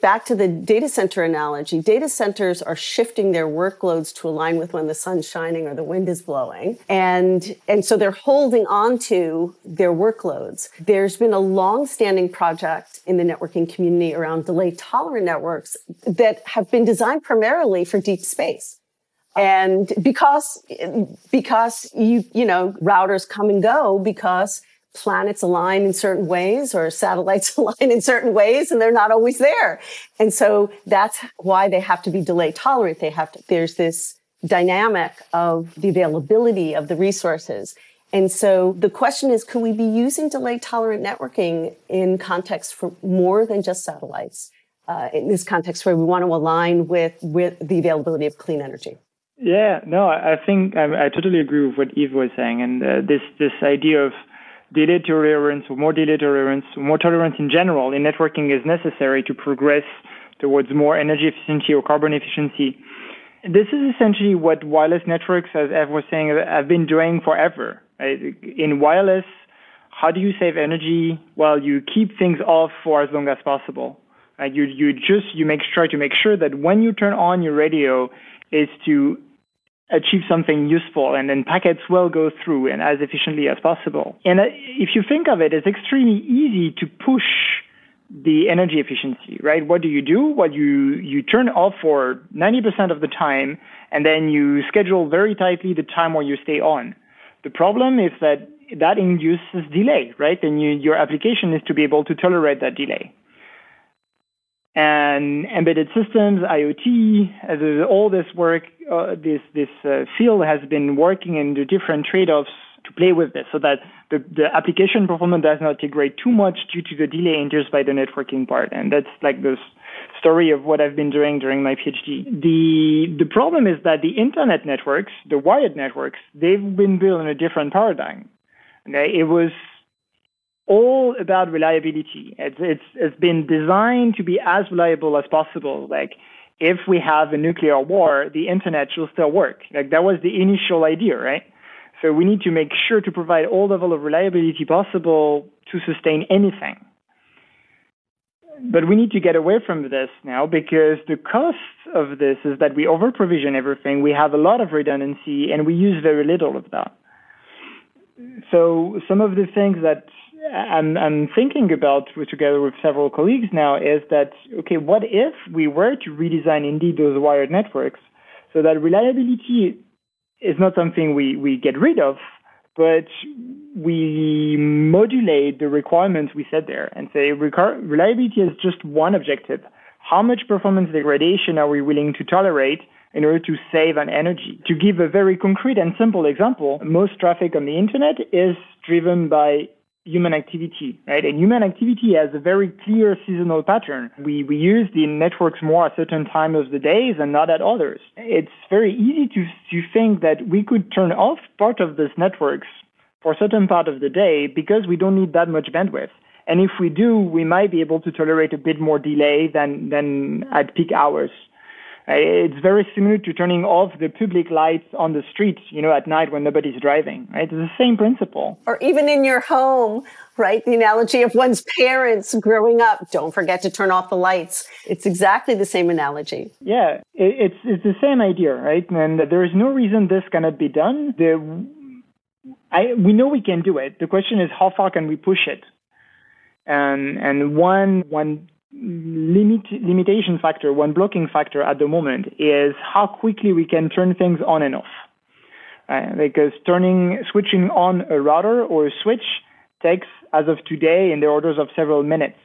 back 0.03 0.25
to 0.25 0.35
the 0.35 0.49
data 0.49 0.89
center 0.89 1.23
analogy, 1.23 1.81
data 1.81 2.09
centers 2.09 2.61
are 2.61 2.75
shifting 2.75 3.31
their 3.31 3.47
workloads 3.47 4.13
to 4.13 4.27
align 4.27 4.57
with 4.57 4.73
when 4.73 4.87
the 4.87 4.93
sun's 4.93 5.25
shining 5.25 5.65
or 5.65 5.73
the 5.73 5.83
wind 5.83 6.09
is 6.09 6.21
blowing. 6.21 6.77
And, 6.89 7.55
and 7.69 7.85
so 7.85 7.95
they're 7.95 8.11
holding 8.11 8.67
on 8.67 8.99
to 8.99 9.55
their 9.63 9.93
workloads. 9.93 10.67
There's 10.77 11.15
been 11.15 11.31
a 11.31 11.39
long-standing 11.39 12.27
project 12.29 12.99
in 13.05 13.15
the 13.15 13.23
networking 13.23 13.73
community 13.73 14.13
around 14.13 14.45
delay 14.45 14.71
tolerant 14.71 15.25
networks 15.25 15.77
that 16.05 16.45
have 16.47 16.69
been 16.69 16.83
designed 16.83 17.23
primarily 17.23 17.85
for 17.85 18.01
deep 18.01 18.19
space. 18.19 18.81
And 19.37 19.91
because, 20.01 20.63
because 21.31 21.89
you, 21.95 22.25
you 22.33 22.45
know, 22.45 22.75
routers 22.81 23.27
come 23.27 23.49
and 23.49 23.63
go 23.63 23.99
because 23.99 24.61
planets 24.93 25.41
align 25.41 25.83
in 25.83 25.93
certain 25.93 26.27
ways 26.27 26.73
or 26.75 26.89
satellites 26.89 27.55
align 27.57 27.75
in 27.79 28.01
certain 28.01 28.33
ways 28.33 28.71
and 28.71 28.81
they're 28.81 28.91
not 28.91 29.11
always 29.11 29.37
there. 29.39 29.79
And 30.19 30.33
so 30.33 30.71
that's 30.85 31.19
why 31.37 31.69
they 31.69 31.79
have 31.79 32.01
to 32.03 32.09
be 32.09 32.21
delay 32.21 32.51
tolerant. 32.51 32.99
They 32.99 33.09
have 33.09 33.31
to, 33.33 33.43
there's 33.47 33.75
this 33.75 34.15
dynamic 34.45 35.13
of 35.31 35.73
the 35.75 35.89
availability 35.89 36.75
of 36.75 36.87
the 36.87 36.95
resources. 36.95 37.75
And 38.11 38.31
so 38.31 38.75
the 38.77 38.89
question 38.89 39.31
is, 39.31 39.43
could 39.43 39.61
we 39.61 39.71
be 39.71 39.85
using 39.85 40.29
delay 40.29 40.59
tolerant 40.59 41.03
networking 41.03 41.75
in 41.89 42.17
context 42.17 42.75
for 42.75 42.93
more 43.01 43.45
than 43.45 43.63
just 43.63 43.83
satellites? 43.83 44.51
Uh, 44.85 45.07
in 45.13 45.29
this 45.29 45.45
context 45.45 45.85
where 45.85 45.95
we 45.95 46.03
want 46.03 46.23
to 46.23 46.27
align 46.27 46.89
with, 46.89 47.13
with 47.21 47.57
the 47.65 47.79
availability 47.79 48.25
of 48.25 48.37
clean 48.37 48.61
energy. 48.61 48.97
Yeah, 49.37 49.79
no, 49.85 50.09
I 50.09 50.35
think 50.45 50.75
I, 50.75 51.05
I 51.05 51.09
totally 51.09 51.39
agree 51.39 51.67
with 51.67 51.77
what 51.77 51.97
Eve 51.97 52.13
was 52.13 52.29
saying, 52.35 52.61
and 52.61 52.83
uh, 52.83 53.01
this 53.01 53.21
this 53.39 53.51
idea 53.63 54.05
of 54.05 54.13
delay 54.73 54.99
tolerance 54.99 55.65
or 55.69 55.77
more 55.77 55.93
delay 55.93 56.17
tolerance, 56.17 56.65
or 56.75 56.83
more 56.83 56.97
tolerance 56.97 57.35
in 57.39 57.49
general 57.49 57.93
in 57.93 58.03
networking 58.03 58.55
is 58.55 58.65
necessary 58.65 59.23
to 59.23 59.33
progress 59.33 59.83
towards 60.39 60.69
more 60.73 60.97
energy 60.97 61.27
efficiency 61.27 61.73
or 61.73 61.81
carbon 61.81 62.13
efficiency. 62.13 62.77
This 63.43 63.67
is 63.73 63.93
essentially 63.95 64.35
what 64.35 64.63
wireless 64.63 65.01
networks, 65.05 65.49
as 65.53 65.69
Eve 65.69 65.89
was 65.89 66.03
saying, 66.09 66.29
have 66.47 66.67
been 66.67 66.85
doing 66.85 67.21
forever. 67.23 67.81
In 67.99 68.79
wireless, 68.79 69.25
how 69.91 70.11
do 70.11 70.19
you 70.19 70.31
save 70.39 70.57
energy? 70.57 71.19
Well, 71.35 71.61
you 71.61 71.81
keep 71.81 72.17
things 72.17 72.39
off 72.39 72.71
for 72.83 73.03
as 73.03 73.09
long 73.13 73.27
as 73.27 73.37
possible. 73.43 73.99
Right? 74.39 74.53
You 74.53 74.63
you 74.63 74.93
just 74.93 75.35
you 75.35 75.45
make 75.45 75.59
try 75.73 75.87
to 75.87 75.97
make 75.97 76.13
sure 76.21 76.35
that 76.35 76.55
when 76.55 76.81
you 76.81 76.91
turn 76.91 77.13
on 77.13 77.43
your 77.43 77.53
radio, 77.53 78.09
is 78.51 78.69
to 78.85 79.17
achieve 79.93 80.21
something 80.27 80.67
useful 80.67 81.15
and 81.15 81.29
then 81.29 81.43
packets 81.43 81.81
will 81.89 82.09
go 82.09 82.31
through 82.43 82.71
and 82.71 82.81
as 82.81 82.97
efficiently 82.99 83.47
as 83.47 83.57
possible. 83.61 84.17
And 84.25 84.39
uh, 84.39 84.43
if 84.49 84.89
you 84.95 85.03
think 85.07 85.27
of 85.27 85.39
it, 85.39 85.53
it's 85.53 85.67
extremely 85.67 86.19
easy 86.25 86.73
to 86.79 86.87
push 86.87 87.29
the 88.09 88.49
energy 88.49 88.79
efficiency, 88.79 89.39
right? 89.41 89.65
What 89.65 89.81
do 89.81 89.87
you 89.87 90.01
do? 90.01 90.27
Well, 90.27 90.51
you, 90.51 90.95
you 90.95 91.21
turn 91.21 91.49
off 91.49 91.73
for 91.81 92.21
90% 92.35 92.91
of 92.91 93.01
the 93.01 93.07
time 93.07 93.57
and 93.91 94.05
then 94.05 94.29
you 94.29 94.61
schedule 94.67 95.07
very 95.07 95.35
tightly 95.35 95.73
the 95.73 95.83
time 95.83 96.13
where 96.13 96.23
you 96.23 96.35
stay 96.43 96.59
on. 96.59 96.95
The 97.43 97.49
problem 97.49 97.99
is 97.99 98.11
that 98.19 98.49
that 98.79 98.97
induces 98.97 99.69
delay, 99.71 100.13
right? 100.17 100.41
And 100.41 100.61
you, 100.61 100.69
your 100.69 100.95
application 100.95 101.53
is 101.53 101.61
to 101.67 101.73
be 101.73 101.83
able 101.83 102.03
to 102.05 102.15
tolerate 102.15 102.59
that 102.61 102.75
delay 102.75 103.13
and 104.75 105.45
embedded 105.45 105.87
systems, 105.93 106.41
IoT, 106.41 107.85
all 107.87 108.09
this 108.09 108.25
work, 108.35 108.63
uh, 108.91 109.15
this 109.15 109.41
this 109.53 109.69
uh, 109.85 110.05
field 110.17 110.45
has 110.45 110.59
been 110.67 110.95
working 110.95 111.37
in 111.37 111.53
the 111.53 111.65
different 111.65 112.07
trade-offs 112.09 112.49
to 112.85 112.91
play 112.91 113.13
with 113.13 113.33
this, 113.33 113.45
so 113.51 113.59
that 113.59 113.77
the, 114.11 114.17
the 114.35 114.45
application 114.53 115.07
performance 115.07 115.43
does 115.43 115.59
not 115.61 115.79
degrade 115.79 116.15
too 116.21 116.31
much 116.31 116.57
due 116.73 116.81
to 116.81 116.95
the 116.97 117.07
delay 117.07 117.39
induced 117.39 117.71
by 117.71 117.81
the 117.83 117.91
networking 117.91 118.47
part, 118.47 118.69
and 118.73 118.91
that's 118.91 119.07
like 119.21 119.41
the 119.41 119.55
story 120.19 120.51
of 120.51 120.63
what 120.63 120.81
I've 120.81 120.95
been 120.95 121.11
doing 121.11 121.39
during 121.39 121.63
my 121.63 121.75
PhD. 121.75 122.25
The 122.25 123.15
the 123.17 123.25
problem 123.25 123.67
is 123.67 123.77
that 123.83 124.01
the 124.01 124.09
internet 124.09 124.65
networks, 124.65 125.11
the 125.29 125.37
wired 125.37 125.75
networks, 125.75 126.19
they've 126.33 126.75
been 126.75 126.97
built 126.97 127.21
in 127.21 127.27
a 127.27 127.35
different 127.35 127.73
paradigm. 127.73 128.27
It 128.85 129.27
was 129.29 129.51
all 130.67 131.15
about 131.19 131.51
reliability. 131.51 132.35
It's, 132.37 132.55
it's, 132.59 132.83
it's 132.95 133.19
been 133.19 133.45
designed 133.47 134.15
to 134.15 134.23
be 134.23 134.39
as 134.45 134.65
reliable 134.71 135.17
as 135.17 135.25
possible. 135.29 135.87
Like, 135.89 136.13
if 136.59 136.77
we 136.87 136.99
have 136.99 137.33
a 137.33 137.37
nuclear 137.37 137.79
war, 137.79 138.29
the 138.33 138.47
internet 138.47 138.87
should 138.93 139.09
still 139.11 139.31
work. 139.31 139.61
Like, 139.73 139.89
that 139.89 140.03
was 140.03 140.19
the 140.23 140.41
initial 140.41 140.85
idea, 140.85 141.17
right? 141.17 141.43
So 142.01 142.11
we 142.13 142.25
need 142.25 142.41
to 142.41 142.51
make 142.51 142.69
sure 142.87 143.01
to 143.01 143.11
provide 143.11 143.45
all 143.45 143.67
level 143.67 143.93
of 143.93 144.01
reliability 144.01 144.65
possible 144.65 145.47
to 145.71 145.79
sustain 145.85 146.25
anything. 146.29 146.85
But 148.61 148.87
we 148.87 148.95
need 148.95 149.11
to 149.11 149.19
get 149.19 149.35
away 149.35 149.55
from 149.65 149.83
this 149.83 150.09
now 150.23 150.45
because 150.45 150.97
the 151.07 151.17
cost 151.17 151.57
of 151.93 152.19
this 152.19 152.37
is 152.45 152.59
that 152.59 152.75
we 152.75 152.87
over 152.87 153.11
provision 153.11 153.55
everything. 153.55 154.01
We 154.01 154.11
have 154.11 154.33
a 154.33 154.37
lot 154.37 154.61
of 154.61 154.71
redundancy 154.71 155.51
and 155.51 155.65
we 155.65 155.73
use 155.73 156.01
very 156.03 156.25
little 156.25 156.55
of 156.55 156.69
that. 156.71 156.95
So 158.51 158.99
some 159.07 159.21
of 159.21 159.31
the 159.31 159.47
things 159.53 159.77
that 159.81 160.05
I'm, 160.51 160.97
I'm 160.97 161.29
thinking 161.33 161.71
about 161.71 162.09
together 162.29 162.59
with 162.59 162.73
several 162.81 163.09
colleagues 163.09 163.47
now 163.53 163.75
is 163.75 164.01
that 164.09 164.31
okay, 164.59 164.77
what 164.77 165.03
if 165.03 165.33
we 165.53 165.67
were 165.67 165.95
to 165.95 166.09
redesign 166.09 166.67
indeed 166.67 166.97
those 166.97 167.19
wired 167.19 167.51
networks 167.51 167.99
so 168.51 168.61
that 168.61 168.81
reliability 168.81 169.77
is 170.41 170.55
not 170.59 170.75
something 170.75 171.15
we, 171.15 171.35
we 171.35 171.57
get 171.57 171.79
rid 171.79 171.99
of, 171.99 172.17
but 172.75 173.07
we 173.75 174.57
modulate 174.57 175.59
the 175.59 175.69
requirements 175.69 176.33
we 176.35 176.45
set 176.51 176.67
there 176.67 176.91
and 176.95 177.09
say 177.13 177.31
reliability 177.31 178.41
is 178.41 178.51
just 178.61 178.83
one 178.83 179.15
objective. 179.15 179.61
How 179.99 180.21
much 180.21 180.41
performance 180.47 180.91
degradation 180.91 181.57
are 181.57 181.69
we 181.69 181.81
willing 181.81 182.13
to 182.17 182.23
tolerate 182.23 182.81
in 183.13 183.23
order 183.23 183.39
to 183.39 183.55
save 183.71 183.97
on 183.97 184.09
energy? 184.09 184.61
To 184.67 184.75
give 184.75 184.99
a 184.99 185.07
very 185.07 185.37
concrete 185.37 185.77
and 185.77 185.93
simple 185.97 186.25
example, 186.25 186.79
most 186.83 187.19
traffic 187.19 187.55
on 187.55 187.65
the 187.65 187.77
internet 187.77 188.15
is 188.33 188.57
driven 188.85 189.29
by 189.29 189.69
human 190.05 190.33
activity, 190.33 190.99
right? 191.07 191.23
And 191.23 191.39
human 191.39 191.63
activity 191.63 192.13
has 192.15 192.29
a 192.33 192.39
very 192.39 192.71
clear 192.83 193.17
seasonal 193.25 193.63
pattern. 193.63 194.11
We, 194.19 194.43
we 194.43 194.57
use 194.57 194.89
the 194.93 195.07
networks 195.07 195.59
more 195.61 195.85
at 195.85 195.95
certain 195.95 196.25
time 196.25 196.55
of 196.55 196.71
the 196.71 196.79
days 196.79 197.15
and 197.19 197.31
not 197.31 197.49
at 197.49 197.61
others. 197.61 198.01
It's 198.17 198.51
very 198.69 198.93
easy 198.93 199.27
to, 199.33 199.45
to 199.71 199.87
think 199.93 200.21
that 200.21 200.47
we 200.49 200.63
could 200.63 200.91
turn 200.91 201.11
off 201.11 201.39
part 201.57 201.79
of 201.79 201.95
these 201.95 202.11
networks 202.17 202.67
for 203.21 203.35
certain 203.39 203.67
part 203.67 203.87
of 203.87 204.01
the 204.01 204.09
day 204.09 204.47
because 204.47 204.85
we 204.87 204.97
don't 204.97 205.19
need 205.19 205.33
that 205.33 205.47
much 205.47 205.69
bandwidth. 205.73 206.09
And 206.45 206.59
if 206.59 206.71
we 206.79 206.89
do, 206.89 207.17
we 207.17 207.45
might 207.45 207.71
be 207.71 207.79
able 207.79 208.01
to 208.01 208.11
tolerate 208.11 208.51
a 208.51 208.57
bit 208.57 208.81
more 208.81 208.99
delay 208.99 209.49
than, 209.53 209.89
than 209.89 210.43
at 210.53 210.75
peak 210.75 210.91
hours. 210.91 211.31
Uh, 212.05 212.15
it's 212.15 212.59
very 212.61 212.85
similar 212.93 213.17
to 213.17 213.31
turning 213.31 213.63
off 213.63 213.97
the 213.97 214.09
public 214.09 214.51
lights 214.51 214.87
on 214.97 215.13
the 215.13 215.23
streets, 215.31 215.61
you 215.69 215.81
know, 215.81 215.93
at 215.93 216.05
night 216.05 216.33
when 216.33 216.43
nobody's 216.43 216.79
driving, 216.81 217.25
right? 217.33 217.43
It's 217.43 217.51
the 217.51 217.69
same 217.77 217.95
principle. 217.95 218.59
Or 218.67 218.77
even 218.81 219.07
in 219.07 219.23
your 219.23 219.39
home, 219.39 220.03
right? 220.35 220.65
The 220.65 220.73
analogy 220.73 221.21
of 221.21 221.33
one's 221.33 221.63
parents 221.77 222.35
growing 222.41 222.81
up. 222.81 223.09
Don't 223.11 223.33
forget 223.33 223.61
to 223.61 223.69
turn 223.69 223.89
off 223.89 224.09
the 224.09 224.17
lights. 224.17 224.67
It's 224.85 225.05
exactly 225.05 225.55
the 225.55 225.65
same 225.65 225.89
analogy. 225.89 226.51
Yeah, 226.59 227.01
it's, 227.13 227.55
it's 227.63 227.83
the 227.83 227.95
same 228.01 228.19
idea, 228.19 228.53
right? 228.53 228.89
And 228.89 229.19
there 229.31 229.45
is 229.45 229.51
no 229.55 229.69
reason 229.69 230.09
this 230.09 230.23
cannot 230.29 230.59
be 230.59 230.67
done. 230.67 231.15
The, 231.17 231.65
I, 232.69 232.95
we 232.97 233.13
know 233.13 233.29
we 233.29 233.41
can 233.41 233.61
do 233.61 233.77
it. 233.77 233.99
The 233.99 234.07
question 234.07 234.41
is 234.41 234.49
how 234.59 234.73
far 234.75 234.91
can 234.91 235.07
we 235.07 235.15
push 235.15 235.47
it? 235.47 235.63
And, 236.65 237.17
and 237.17 237.55
one, 237.55 238.03
one 238.09 238.49
limit, 238.73 239.61
limitation 239.71 240.39
factor, 240.41 240.73
one 240.73 240.93
blocking 240.93 241.27
factor 241.31 241.61
at 241.61 241.79
the 241.79 241.87
moment 241.87 242.27
is 242.39 242.73
how 242.81 243.07
quickly 243.07 243.53
we 243.53 243.65
can 243.65 243.89
turn 243.89 244.15
things 244.15 244.39
on 244.45 244.61
and 244.61 244.75
off. 244.75 244.85
Uh, 245.89 246.15
because 246.17 246.51
turning, 246.65 247.19
switching 247.31 247.69
on 247.69 248.01
a 248.09 248.19
router 248.21 248.63
or 248.63 248.87
a 248.87 248.91
switch 249.03 249.23
takes, 249.81 250.07
as 250.31 250.45
of 250.47 250.63
today, 250.65 251.11
in 251.11 251.19
the 251.19 251.27
orders 251.27 251.57
of 251.59 251.67
several 251.75 252.03
minutes. 252.03 252.37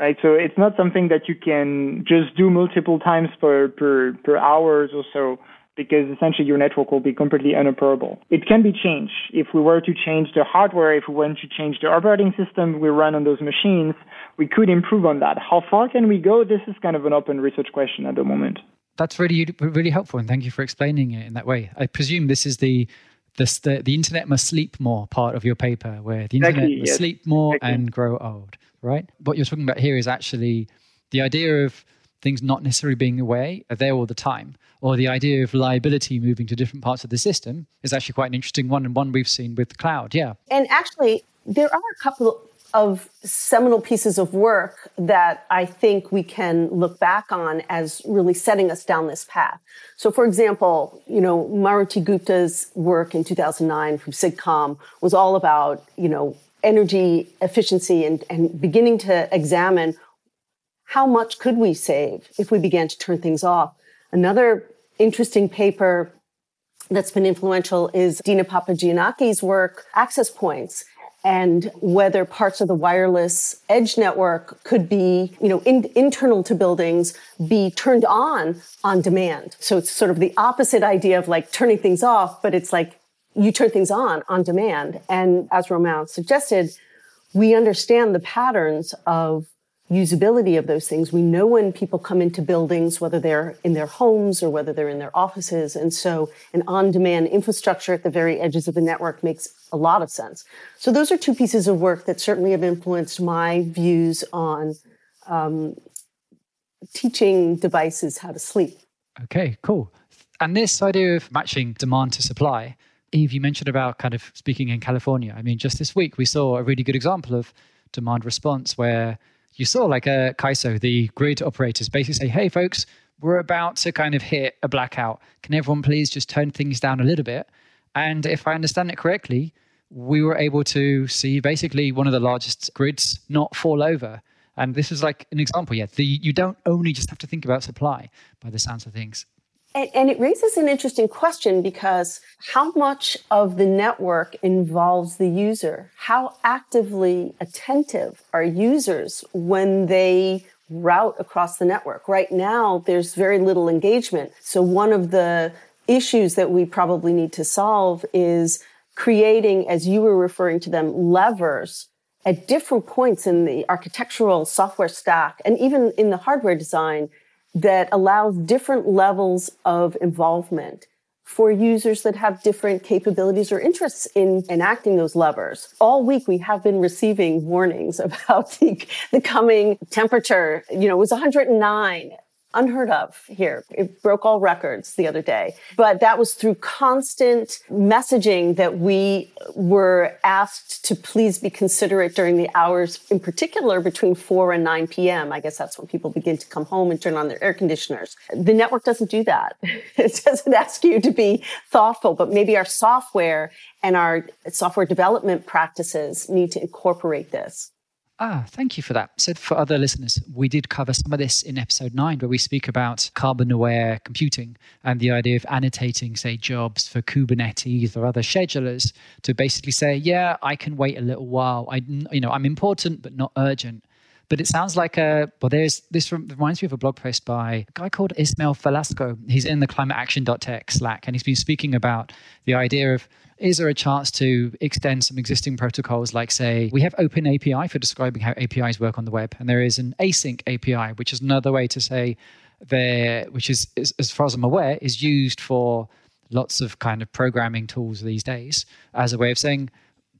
Right, 0.00 0.16
so 0.22 0.34
it's 0.34 0.56
not 0.56 0.76
something 0.76 1.08
that 1.08 1.22
you 1.26 1.34
can 1.34 2.04
just 2.06 2.36
do 2.36 2.50
multiple 2.50 3.00
times 3.00 3.30
per 3.40 3.66
per 3.66 4.12
per 4.22 4.36
hours 4.36 4.90
or 4.94 5.02
so 5.12 5.40
because 5.78 6.10
essentially 6.14 6.44
your 6.44 6.58
network 6.58 6.90
will 6.90 7.00
be 7.00 7.14
completely 7.14 7.52
unoperable. 7.52 8.18
It 8.28 8.44
can 8.46 8.62
be 8.62 8.72
changed. 8.72 9.12
If 9.32 9.46
we 9.54 9.60
were 9.60 9.80
to 9.80 9.94
change 9.94 10.28
the 10.34 10.42
hardware, 10.44 10.94
if 10.94 11.04
we 11.08 11.14
want 11.14 11.38
to 11.38 11.48
change 11.48 11.78
the 11.80 11.86
operating 11.86 12.34
system 12.36 12.80
we 12.80 12.88
run 12.88 13.14
on 13.14 13.22
those 13.24 13.40
machines, 13.40 13.94
we 14.36 14.48
could 14.48 14.68
improve 14.68 15.06
on 15.06 15.20
that. 15.20 15.38
How 15.38 15.62
far 15.70 15.88
can 15.88 16.08
we 16.08 16.18
go? 16.18 16.44
This 16.44 16.60
is 16.66 16.74
kind 16.82 16.96
of 16.96 17.06
an 17.06 17.12
open 17.12 17.40
research 17.40 17.68
question 17.72 18.04
at 18.04 18.16
the 18.16 18.24
moment. 18.24 18.58
That's 18.96 19.20
really 19.20 19.54
really 19.60 19.90
helpful, 19.90 20.18
and 20.18 20.28
thank 20.28 20.44
you 20.44 20.50
for 20.50 20.62
explaining 20.62 21.12
it 21.12 21.24
in 21.24 21.34
that 21.34 21.46
way. 21.46 21.70
I 21.76 21.86
presume 21.86 22.26
this 22.26 22.44
is 22.44 22.56
the 22.56 22.88
the, 23.36 23.44
the, 23.62 23.82
the 23.84 23.94
internet 23.94 24.28
must 24.28 24.48
sleep 24.48 24.80
more 24.80 25.06
part 25.06 25.36
of 25.36 25.44
your 25.44 25.54
paper, 25.54 26.00
where 26.02 26.26
the 26.26 26.38
internet 26.38 26.64
exactly, 26.64 26.78
must 26.80 26.88
yes. 26.88 26.96
sleep 26.96 27.24
more 27.24 27.54
exactly. 27.54 27.74
and 27.74 27.92
grow 27.92 28.18
old, 28.18 28.56
right? 28.82 29.08
What 29.20 29.36
you're 29.36 29.46
talking 29.46 29.62
about 29.62 29.78
here 29.78 29.96
is 29.96 30.08
actually 30.08 30.68
the 31.12 31.20
idea 31.20 31.64
of 31.64 31.84
things 32.22 32.42
not 32.42 32.62
necessarily 32.62 32.94
being 32.94 33.20
away 33.20 33.64
are 33.70 33.76
there 33.76 33.92
all 33.92 34.06
the 34.06 34.14
time, 34.14 34.56
or 34.80 34.96
the 34.96 35.08
idea 35.08 35.42
of 35.42 35.54
liability 35.54 36.18
moving 36.18 36.46
to 36.46 36.56
different 36.56 36.82
parts 36.82 37.04
of 37.04 37.10
the 37.10 37.18
system 37.18 37.66
is 37.82 37.92
actually 37.92 38.14
quite 38.14 38.26
an 38.26 38.34
interesting 38.34 38.68
one 38.68 38.84
and 38.84 38.94
one 38.94 39.12
we've 39.12 39.28
seen 39.28 39.54
with 39.54 39.70
the 39.70 39.74
cloud. 39.74 40.14
Yeah. 40.14 40.34
And 40.50 40.68
actually, 40.70 41.24
there 41.46 41.72
are 41.72 41.80
a 41.80 42.02
couple 42.02 42.40
of 42.74 43.08
seminal 43.22 43.80
pieces 43.80 44.18
of 44.18 44.34
work 44.34 44.90
that 44.98 45.46
I 45.50 45.64
think 45.64 46.12
we 46.12 46.22
can 46.22 46.68
look 46.68 46.98
back 46.98 47.32
on 47.32 47.62
as 47.68 48.02
really 48.04 48.34
setting 48.34 48.70
us 48.70 48.84
down 48.84 49.06
this 49.06 49.26
path. 49.28 49.58
So, 49.96 50.10
for 50.10 50.26
example, 50.26 51.02
you 51.06 51.20
know, 51.20 51.48
Maruti 51.48 52.04
Gupta's 52.04 52.70
work 52.74 53.14
in 53.14 53.24
2009 53.24 53.98
from 53.98 54.12
SIGCOMM 54.12 54.78
was 55.00 55.14
all 55.14 55.34
about, 55.34 55.82
you 55.96 56.08
know, 56.08 56.36
energy 56.62 57.28
efficiency 57.40 58.04
and, 58.04 58.22
and 58.28 58.60
beginning 58.60 58.98
to 58.98 59.34
examine 59.34 59.94
how 60.88 61.06
much 61.06 61.38
could 61.38 61.58
we 61.58 61.74
save 61.74 62.30
if 62.38 62.50
we 62.50 62.58
began 62.58 62.88
to 62.88 62.96
turn 62.96 63.20
things 63.20 63.44
off? 63.44 63.74
Another 64.10 64.64
interesting 64.98 65.46
paper 65.46 66.10
that's 66.90 67.10
been 67.10 67.26
influential 67.26 67.90
is 67.92 68.22
Dina 68.24 68.42
Papagiannaki's 68.42 69.42
work, 69.42 69.84
Access 69.94 70.30
Points, 70.30 70.86
and 71.22 71.70
whether 71.82 72.24
parts 72.24 72.62
of 72.62 72.68
the 72.68 72.74
wireless 72.74 73.60
edge 73.68 73.98
network 73.98 74.64
could 74.64 74.88
be, 74.88 75.36
you 75.42 75.48
know, 75.50 75.60
in, 75.66 75.90
internal 75.94 76.42
to 76.44 76.54
buildings 76.54 77.12
be 77.46 77.70
turned 77.70 78.06
on 78.06 78.58
on 78.82 79.02
demand. 79.02 79.56
So 79.60 79.76
it's 79.76 79.90
sort 79.90 80.10
of 80.10 80.20
the 80.20 80.32
opposite 80.38 80.82
idea 80.82 81.18
of 81.18 81.28
like 81.28 81.52
turning 81.52 81.76
things 81.76 82.02
off, 82.02 82.40
but 82.40 82.54
it's 82.54 82.72
like 82.72 82.98
you 83.34 83.52
turn 83.52 83.68
things 83.68 83.90
on 83.90 84.22
on 84.26 84.42
demand. 84.42 85.00
And 85.10 85.48
as 85.52 85.68
Romain 85.68 86.06
suggested, 86.06 86.70
we 87.34 87.54
understand 87.54 88.14
the 88.14 88.20
patterns 88.20 88.94
of 89.06 89.48
usability 89.90 90.58
of 90.58 90.66
those 90.66 90.86
things. 90.86 91.12
We 91.12 91.22
know 91.22 91.46
when 91.46 91.72
people 91.72 91.98
come 91.98 92.20
into 92.20 92.42
buildings, 92.42 93.00
whether 93.00 93.18
they're 93.18 93.56
in 93.64 93.72
their 93.72 93.86
homes 93.86 94.42
or 94.42 94.50
whether 94.50 94.72
they're 94.72 94.88
in 94.88 94.98
their 94.98 95.16
offices. 95.16 95.74
And 95.74 95.94
so 95.94 96.30
an 96.52 96.62
on-demand 96.66 97.28
infrastructure 97.28 97.94
at 97.94 98.02
the 98.02 98.10
very 98.10 98.38
edges 98.38 98.68
of 98.68 98.74
the 98.74 98.82
network 98.82 99.24
makes 99.24 99.48
a 99.72 99.76
lot 99.76 100.02
of 100.02 100.10
sense. 100.10 100.44
So 100.78 100.92
those 100.92 101.10
are 101.10 101.16
two 101.16 101.34
pieces 101.34 101.66
of 101.68 101.80
work 101.80 102.04
that 102.04 102.20
certainly 102.20 102.50
have 102.50 102.62
influenced 102.62 103.20
my 103.20 103.64
views 103.66 104.24
on 104.32 104.74
um, 105.26 105.74
teaching 106.92 107.56
devices 107.56 108.18
how 108.18 108.32
to 108.32 108.38
sleep. 108.38 108.78
Okay, 109.24 109.56
cool. 109.62 109.92
And 110.40 110.56
this 110.56 110.82
idea 110.82 111.16
of 111.16 111.32
matching 111.32 111.72
demand 111.72 112.12
to 112.12 112.22
supply, 112.22 112.76
Eve, 113.12 113.32
you 113.32 113.40
mentioned 113.40 113.68
about 113.68 113.98
kind 113.98 114.12
of 114.12 114.30
speaking 114.34 114.68
in 114.68 114.80
California. 114.80 115.34
I 115.36 115.42
mean, 115.42 115.56
just 115.56 115.78
this 115.78 115.96
week 115.96 116.18
we 116.18 116.26
saw 116.26 116.58
a 116.58 116.62
really 116.62 116.82
good 116.82 116.94
example 116.94 117.34
of 117.34 117.54
demand 117.90 118.26
response 118.26 118.76
where 118.76 119.18
you 119.58 119.66
saw 119.66 119.84
like 119.84 120.06
uh, 120.06 120.30
a 120.30 120.34
CAISO, 120.34 120.80
the 120.80 121.08
grid 121.14 121.42
operators, 121.42 121.88
basically 121.88 122.14
say, 122.14 122.28
hey, 122.28 122.48
folks, 122.48 122.86
we're 123.20 123.38
about 123.38 123.76
to 123.76 123.92
kind 123.92 124.14
of 124.14 124.22
hit 124.22 124.56
a 124.62 124.68
blackout. 124.68 125.20
Can 125.42 125.54
everyone 125.54 125.82
please 125.82 126.08
just 126.08 126.28
turn 126.28 126.50
things 126.50 126.80
down 126.80 127.00
a 127.00 127.04
little 127.04 127.24
bit? 127.24 127.48
And 127.94 128.24
if 128.24 128.46
I 128.46 128.54
understand 128.54 128.90
it 128.90 128.96
correctly, 128.96 129.52
we 129.90 130.22
were 130.22 130.36
able 130.36 130.62
to 130.64 131.08
see 131.08 131.40
basically 131.40 131.90
one 131.90 132.06
of 132.06 132.12
the 132.12 132.20
largest 132.20 132.70
grids 132.74 133.20
not 133.28 133.56
fall 133.56 133.82
over. 133.82 134.22
And 134.56 134.74
this 134.74 134.92
is 134.92 135.02
like 135.02 135.26
an 135.32 135.40
example. 135.40 135.74
Yeah, 135.74 135.86
you 135.96 136.32
don't 136.32 136.58
only 136.66 136.92
just 136.92 137.10
have 137.10 137.18
to 137.18 137.26
think 137.26 137.44
about 137.44 137.62
supply 137.62 138.10
by 138.40 138.50
the 138.50 138.58
sounds 138.58 138.86
of 138.86 138.92
things. 138.92 139.26
And, 139.74 139.90
and, 139.94 140.10
it 140.10 140.18
raises 140.18 140.56
an 140.56 140.68
interesting 140.68 141.08
question 141.08 141.62
because 141.62 142.20
how 142.52 142.72
much 142.72 143.18
of 143.30 143.56
the 143.56 143.66
network 143.66 144.34
involves 144.42 145.16
the 145.16 145.28
user? 145.28 145.90
How 145.96 146.36
actively 146.42 147.34
attentive 147.40 148.22
are 148.32 148.42
users 148.42 149.24
when 149.32 149.86
they 149.86 150.46
route 150.70 151.16
across 151.18 151.58
the 151.58 151.64
network? 151.64 152.08
Right 152.08 152.32
now, 152.32 152.82
there's 152.86 153.14
very 153.14 153.38
little 153.38 153.68
engagement. 153.68 154.32
So 154.40 154.62
one 154.62 154.92
of 154.92 155.10
the 155.10 155.52
issues 155.86 156.34
that 156.34 156.50
we 156.50 156.64
probably 156.64 157.12
need 157.12 157.32
to 157.34 157.44
solve 157.44 158.04
is 158.14 158.62
creating, 158.94 159.68
as 159.68 159.86
you 159.86 160.00
were 160.00 160.16
referring 160.16 160.60
to 160.60 160.70
them, 160.70 160.92
levers 160.92 161.88
at 162.26 162.48
different 162.48 162.86
points 162.86 163.26
in 163.26 163.44
the 163.44 163.64
architectural 163.68 164.44
software 164.44 164.88
stack 164.88 165.40
and 165.44 165.58
even 165.58 165.92
in 165.96 166.10
the 166.10 166.16
hardware 166.16 166.56
design 166.56 167.08
that 167.62 167.88
allows 167.92 168.36
different 168.36 168.88
levels 168.88 169.50
of 169.64 169.96
involvement 170.00 170.86
for 171.24 171.50
users 171.50 172.02
that 172.02 172.16
have 172.16 172.42
different 172.42 172.82
capabilities 172.82 173.52
or 173.52 173.60
interests 173.60 174.06
in 174.14 174.42
enacting 174.48 174.96
those 174.96 175.14
levers. 175.14 175.74
All 175.78 176.02
week 176.02 176.26
we 176.26 176.38
have 176.38 176.62
been 176.64 176.80
receiving 176.80 177.44
warnings 177.44 178.00
about 178.08 178.50
the, 178.58 178.80
the 179.12 179.20
coming 179.20 179.78
temperature. 179.90 180.64
You 180.70 180.88
know, 180.88 180.94
it 180.94 180.98
was 180.98 181.10
109 181.10 182.12
unheard 182.54 182.90
of 182.90 183.24
here. 183.26 183.64
It 183.70 184.02
broke 184.02 184.24
all 184.24 184.40
records 184.40 184.94
the 184.94 185.06
other 185.06 185.22
day. 185.22 185.54
But 185.76 186.00
that 186.00 186.18
was 186.18 186.34
through 186.34 186.56
constant 186.56 187.60
messaging 187.70 188.56
that 188.56 188.78
we 188.78 189.30
were 189.54 190.16
asked 190.24 190.84
to 190.86 190.96
please 190.96 191.38
be 191.38 191.50
considerate 191.50 192.14
during 192.14 192.36
the 192.36 192.48
hours, 192.54 193.00
in 193.10 193.20
particular 193.20 193.80
between 193.80 194.14
4 194.14 194.52
and 194.52 194.64
9 194.64 194.86
p.m. 194.86 195.32
I 195.32 195.40
guess 195.40 195.58
that's 195.58 195.78
when 195.78 195.86
people 195.86 196.10
begin 196.10 196.38
to 196.38 196.46
come 196.46 196.64
home 196.64 196.90
and 196.90 197.00
turn 197.00 197.14
on 197.14 197.28
their 197.28 197.42
air 197.42 197.54
conditioners. 197.54 198.16
The 198.32 198.54
network 198.54 198.84
doesn't 198.84 199.10
do 199.10 199.22
that. 199.24 199.56
it 199.62 200.22
doesn't 200.24 200.54
ask 200.54 200.84
you 200.84 201.00
to 201.00 201.10
be 201.10 201.44
thoughtful, 201.70 202.14
but 202.14 202.30
maybe 202.30 202.56
our 202.56 202.64
software 202.64 203.52
and 203.82 203.96
our 203.96 204.26
software 204.50 204.86
development 204.86 205.46
practices 205.46 206.28
need 206.28 206.50
to 206.52 206.60
incorporate 206.60 207.30
this. 207.30 207.72
Ah, 208.20 208.44
thank 208.48 208.76
you 208.76 208.82
for 208.82 208.94
that. 208.94 209.12
So, 209.16 209.32
for 209.34 209.56
other 209.56 209.78
listeners, 209.78 210.20
we 210.34 210.48
did 210.48 210.68
cover 210.68 210.92
some 210.92 211.12
of 211.12 211.20
this 211.20 211.42
in 211.42 211.56
episode 211.56 211.94
nine, 211.94 212.18
where 212.18 212.28
we 212.28 212.38
speak 212.38 212.66
about 212.66 213.08
carbon 213.14 213.52
aware 213.52 214.00
computing 214.04 214.56
and 214.82 214.98
the 214.98 215.12
idea 215.12 215.36
of 215.36 215.46
annotating, 215.48 216.16
say, 216.16 216.36
jobs 216.36 216.88
for 216.88 217.00
Kubernetes 217.00 217.96
or 217.96 218.04
other 218.04 218.22
schedulers 218.22 218.92
to 219.22 219.34
basically 219.34 219.70
say, 219.70 219.94
yeah, 219.94 220.36
I 220.42 220.56
can 220.56 220.76
wait 220.76 220.98
a 220.98 221.00
little 221.00 221.28
while. 221.28 221.68
I, 221.70 221.76
you 222.10 222.20
know, 222.20 222.30
I'm 222.30 222.44
important, 222.44 223.02
but 223.02 223.14
not 223.14 223.30
urgent. 223.36 223.84
But 224.28 224.40
it 224.40 224.48
sounds 224.48 224.76
like 224.76 224.98
a 224.98 225.32
well. 225.40 225.48
There's 225.48 225.80
this 225.90 226.12
reminds 226.12 226.60
me 226.60 226.66
of 226.66 226.72
a 226.72 226.76
blog 226.76 226.96
post 226.96 227.24
by 227.24 227.66
a 227.68 227.72
guy 227.72 227.88
called 227.88 228.12
Ismael 228.16 228.52
Velasco. 228.54 229.16
He's 229.26 229.46
in 229.46 229.60
the 229.60 229.66
climateaction.tech 229.66 230.70
Slack, 230.70 231.06
and 231.06 231.14
he's 231.14 231.22
been 231.22 231.36
speaking 231.36 231.74
about 231.74 232.12
the 232.44 232.52
idea 232.52 232.94
of 232.94 233.08
is 233.38 233.58
there 233.58 233.68
a 233.68 233.74
chance 233.74 234.10
to 234.10 234.52
extend 234.60 235.04
some 235.04 235.18
existing 235.18 235.56
protocols? 235.56 236.14
Like 236.14 236.30
say 236.30 236.70
we 236.72 236.80
have 236.82 236.94
open 236.98 237.26
api 237.26 237.68
for 237.68 237.78
describing 237.78 238.22
how 238.22 238.32
apis 238.36 238.80
work 238.80 238.98
on 238.98 239.04
the 239.04 239.10
web 239.10 239.34
and 239.38 239.48
there 239.48 239.62
is 239.62 239.78
an 239.78 239.94
async 240.00 240.40
api 240.46 240.94
which 240.94 241.12
is 241.12 241.20
another 241.20 241.52
way 241.52 241.66
to 241.68 241.80
say 241.80 242.16
there 242.60 243.26
which 243.30 243.48
is, 243.48 243.68
is 243.76 243.94
as 244.00 244.10
far 244.10 244.26
as 244.26 244.34
i'm 244.34 244.42
aware 244.42 244.78
is 244.82 245.00
used 245.00 245.40
for 245.40 245.88
lots 246.30 246.60
of 246.60 246.78
kind 246.80 247.02
of 247.02 247.12
programming 247.12 247.66
tools 247.66 248.02
these 248.02 248.22
days 248.22 248.66
as 248.94 249.12
a 249.12 249.18
way 249.18 249.30
of 249.30 249.38
saying 249.38 249.70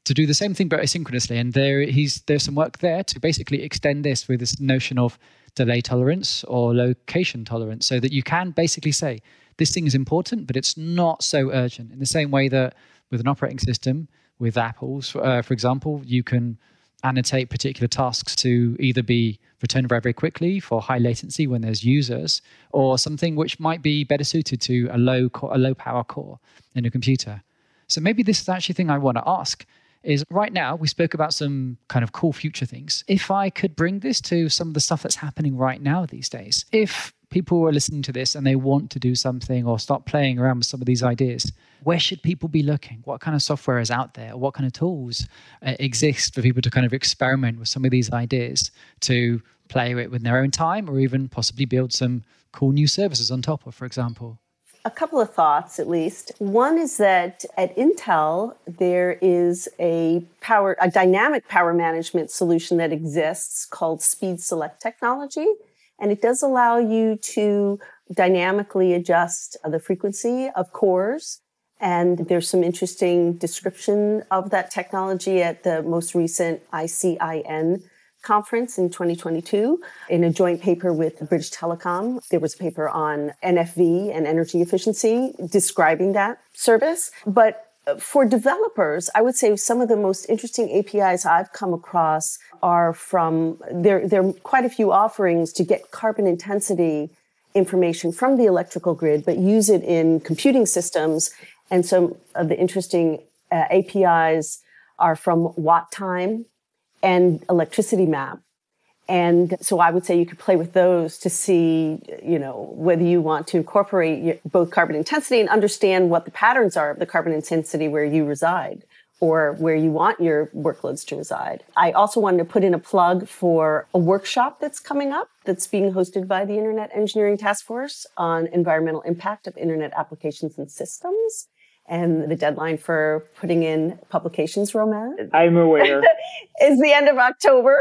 to 0.09 0.15
do 0.15 0.27
the 0.27 0.35
same 0.35 0.55
thing 0.55 0.69
but 0.69 0.81
asynchronously. 0.81 1.39
And 1.39 1.53
there 1.53 1.83
he's 1.83 2.23
there's 2.23 2.43
some 2.43 2.55
work 2.55 2.79
there 2.79 3.05
to 3.05 3.21
basically 3.21 3.63
extend 3.63 4.05
this 4.05 4.27
with 4.27 4.41
this 4.41 4.59
notion 4.59 4.99
of 4.99 5.19
delay 5.55 5.81
tolerance 5.81 6.45
or 6.45 6.75
location 6.75 7.45
tolerance 7.45 7.87
so 7.87 8.01
that 8.01 8.13
you 8.13 8.23
can 8.23 8.51
basically 8.51 8.93
say 8.93 9.21
this 9.59 9.73
thing 9.73 9.87
is 9.87 9.95
important 9.95 10.47
but 10.47 10.57
it's 10.57 10.77
not 10.77 11.23
so 11.23 11.51
urgent. 11.53 11.93
In 11.93 11.99
the 11.99 12.07
same 12.07 12.31
way 12.31 12.49
that 12.49 12.75
with 13.11 13.21
an 13.21 13.29
operating 13.29 13.59
system, 13.59 14.09
with 14.39 14.57
Apple's, 14.57 15.17
uh, 15.17 15.43
for 15.43 15.53
example, 15.53 16.03
you 16.05 16.23
can 16.23 16.59
annotate 17.05 17.49
particular 17.49 17.89
tasks 17.89 18.35
to 18.37 18.77
either 18.81 19.03
be 19.03 19.39
returned 19.63 19.89
very, 19.89 20.01
very 20.01 20.13
quickly 20.13 20.61
for 20.61 20.81
high 20.81 20.99
latency 20.99 21.47
when 21.47 21.63
there's 21.63 21.85
users, 21.85 22.43
or 22.73 22.99
something 22.99 23.37
which 23.37 23.61
might 23.61 23.83
be 23.83 24.05
better 24.05 24.25
suited 24.25 24.61
to 24.61 24.89
a 24.91 24.99
low 24.99 25.29
core, 25.29 25.55
a 25.55 25.59
low 25.59 25.75
power 25.75 26.05
core 26.05 26.39
in 26.75 26.85
a 26.85 26.91
computer. 26.91 27.43
So 27.87 28.01
maybe 28.01 28.23
this 28.23 28.41
is 28.41 28.49
actually 28.49 28.75
thing 28.75 28.91
I 28.91 28.99
want 28.99 29.17
to 29.17 29.23
ask 29.27 29.65
is 30.03 30.25
right 30.31 30.53
now 30.53 30.77
we 30.77 30.87
spoke 30.87 31.15
about 31.15 31.35
some 31.35 31.77
kind 31.89 32.03
of 32.03 32.13
cool 32.13 32.33
future 32.33 32.67
things. 32.67 33.05
If 33.09 33.31
I 33.31 33.51
could 33.51 33.75
bring 33.75 34.01
this 34.01 34.21
to 34.23 34.49
some 34.49 34.69
of 34.69 34.75
the 34.75 34.81
stuff 34.81 35.03
that's 35.03 35.17
happening 35.17 35.57
right 35.57 35.83
now 35.83 36.07
these 36.07 36.29
days, 36.29 36.65
if 36.73 37.13
people 37.31 37.67
are 37.67 37.73
listening 37.73 38.03
to 38.03 38.13
this 38.13 38.35
and 38.35 38.47
they 38.47 38.57
want 38.57 38.91
to 38.91 38.99
do 38.99 39.15
something 39.15 39.67
or 39.67 39.79
start 39.79 40.07
playing 40.07 40.39
around 40.39 40.59
with 40.59 40.67
some 40.67 40.81
of 40.81 40.87
these 40.87 41.03
ideas, 41.03 41.53
where 41.83 41.99
should 41.99 42.23
people 42.23 42.49
be 42.49 42.63
looking? 42.63 43.01
What 43.05 43.21
kind 43.21 43.35
of 43.35 43.43
software 43.43 43.79
is 43.79 43.91
out 43.91 44.15
there? 44.15 44.37
What 44.37 44.55
kind 44.55 44.67
of 44.67 44.73
tools 44.73 45.27
uh, 45.63 45.75
exist 45.79 46.35
for 46.35 46.43
people 46.43 46.63
to 46.63 46.71
kind 46.71 46.87
of 46.87 46.93
experiment 46.93 47.59
with 47.59 47.69
some 47.69 47.85
of 47.85 47.91
these 47.91 48.11
ideas 48.13 48.71
to 49.01 49.43
play 49.69 49.95
with 49.95 50.09
with 50.11 50.23
their 50.23 50.39
own 50.39 50.51
time 50.51 50.89
or 50.89 50.99
even 50.99 51.29
possibly 51.29 51.67
build 51.67 51.93
some 51.93 52.25
cool 52.53 52.73
new 52.73 52.87
services 52.87 53.31
on 53.31 53.43
top 53.43 53.67
of, 53.67 53.75
for 53.75 53.85
example? 53.85 54.39
A 54.85 54.91
couple 54.91 55.21
of 55.21 55.35
thoughts, 55.35 55.79
at 55.79 55.89
least. 55.89 56.33
One 56.39 56.79
is 56.79 56.97
that 56.97 57.45
at 57.59 57.77
Intel, 57.77 58.55
there 58.67 59.19
is 59.21 59.69
a 59.79 60.25
power, 60.41 60.77
a 60.81 60.91
dynamic 60.91 61.47
power 61.49 61.75
management 61.75 62.31
solution 62.31 62.79
that 62.79 62.93
exists 62.93 63.67
called 63.67 64.01
Speed 64.01 64.41
Select 64.41 64.81
Technology. 64.81 65.47
And 65.99 66.13
it 66.13 66.23
does 66.23 66.43
allow 66.43 66.79
you 66.79 67.17
to 67.35 67.79
dynamically 68.13 68.95
adjust 68.95 69.57
the 69.65 69.79
frequency 69.79 70.49
of 70.55 70.73
cores. 70.73 71.41
And 71.81 72.19
there's 72.29 72.49
some 72.49 72.65
interesting 72.65 73.35
description 73.35 74.25
of 74.31 74.51
that 74.51 74.71
technology 74.71 75.43
at 75.43 75.63
the 75.63 75.83
most 75.83 76.15
recent 76.15 76.63
ICIN 76.73 77.83
conference 78.23 78.79
in 78.79 78.91
2022 78.91 79.81
in 80.11 80.25
a 80.25 80.31
joint 80.31 80.61
paper 80.61 80.93
with 80.93 81.27
British 81.29 81.51
Telecom. 81.51 82.27
There 82.29 82.41
was 82.41 82.55
a 82.55 82.59
paper 82.59 82.89
on 82.89 83.33
NFV 83.45 84.15
and 84.15 84.27
energy 84.27 84.61
efficiency 84.61 85.35
describing 85.51 86.15
that 86.15 86.41
service. 86.53 87.13
But 87.27 87.68
for 87.97 88.25
developers, 88.25 89.09
I 89.15 89.23
would 89.23 89.37
say 89.37 89.57
some 89.57 89.81
of 89.81 89.89
the 89.89 89.97
most 89.97 90.27
interesting 90.29 90.71
APIs 90.79 91.25
I've 91.25 91.53
come 91.53 91.73
across 91.73 92.39
are 92.63 92.93
from 92.93 93.59
there. 93.71 94.07
There 94.07 94.25
are 94.25 94.33
quite 94.43 94.65
a 94.65 94.71
few 94.71 94.93
offerings 94.93 95.53
to 95.55 95.65
get 95.65 95.91
carbon 95.91 96.27
intensity 96.27 97.11
information 97.55 98.13
from 98.13 98.37
the 98.37 98.45
electrical 98.45 98.95
grid, 98.95 99.25
but 99.25 99.39
use 99.39 99.69
it 99.69 99.83
in 99.83 100.21
computing 100.21 100.67
systems. 100.67 101.31
And 101.71 101.85
some 101.85 102.15
of 102.35 102.49
the 102.49 102.59
interesting 102.59 103.23
uh, 103.51 103.65
APIs 103.71 104.61
are 104.99 105.17
from 105.17 105.49
WattTime 105.55 106.45
and 107.03 107.45
Electricity 107.49 108.07
Map. 108.07 108.41
And 109.09 109.57
so 109.61 109.81
I 109.81 109.91
would 109.91 110.05
say 110.05 110.19
you 110.19 110.27
could 110.27 110.39
play 110.39 110.57
with 110.57 110.75
those 110.75 111.17
to 111.19 111.31
see, 111.31 111.99
you 112.23 112.39
know, 112.39 112.71
whether 112.75 113.03
you 113.03 113.23
want 113.23 113.47
to 113.49 113.57
incorporate 113.57 114.41
both 114.45 114.71
carbon 114.71 114.97
intensity 114.97 115.41
and 115.41 115.49
understand 115.49 116.11
what 116.11 116.27
the 116.27 116.31
patterns 116.31 116.77
are 116.77 116.91
of 116.91 116.99
the 116.99 117.07
carbon 117.07 117.33
intensity 117.33 117.89
where 117.89 118.05
you 118.05 118.27
reside 118.27 118.85
or 119.21 119.55
where 119.55 119.75
you 119.75 119.91
want 119.91 120.21
your 120.21 120.47
workloads 120.49 121.05
to 121.07 121.17
reside. 121.17 121.65
I 121.77 121.91
also 121.93 122.21
wanted 122.21 122.39
to 122.39 122.45
put 122.45 122.63
in 122.63 122.75
a 122.75 122.79
plug 122.79 123.27
for 123.27 123.89
a 123.93 123.99
workshop 123.99 124.61
that's 124.61 124.79
coming 124.79 125.13
up 125.13 125.29
that's 125.45 125.67
being 125.67 125.93
hosted 125.93 126.29
by 126.29 126.45
the 126.45 126.57
Internet 126.57 126.91
Engineering 126.95 127.37
Task 127.37 127.65
Force 127.65 128.07
on 128.17 128.47
environmental 128.49 129.01
impact 129.03 129.47
of 129.47 129.57
Internet 129.57 129.93
applications 129.97 130.59
and 130.59 130.71
systems. 130.71 131.49
And 131.87 132.31
the 132.31 132.37
deadline 132.37 132.77
for 132.77 133.27
putting 133.37 133.63
in 133.63 133.99
publications, 134.11 134.75
Romain? 134.75 135.31
I'm 135.33 135.57
aware. 135.57 136.03
is 136.63 136.79
the 136.79 136.93
end 136.93 137.09
of 137.09 137.17
October 137.17 137.81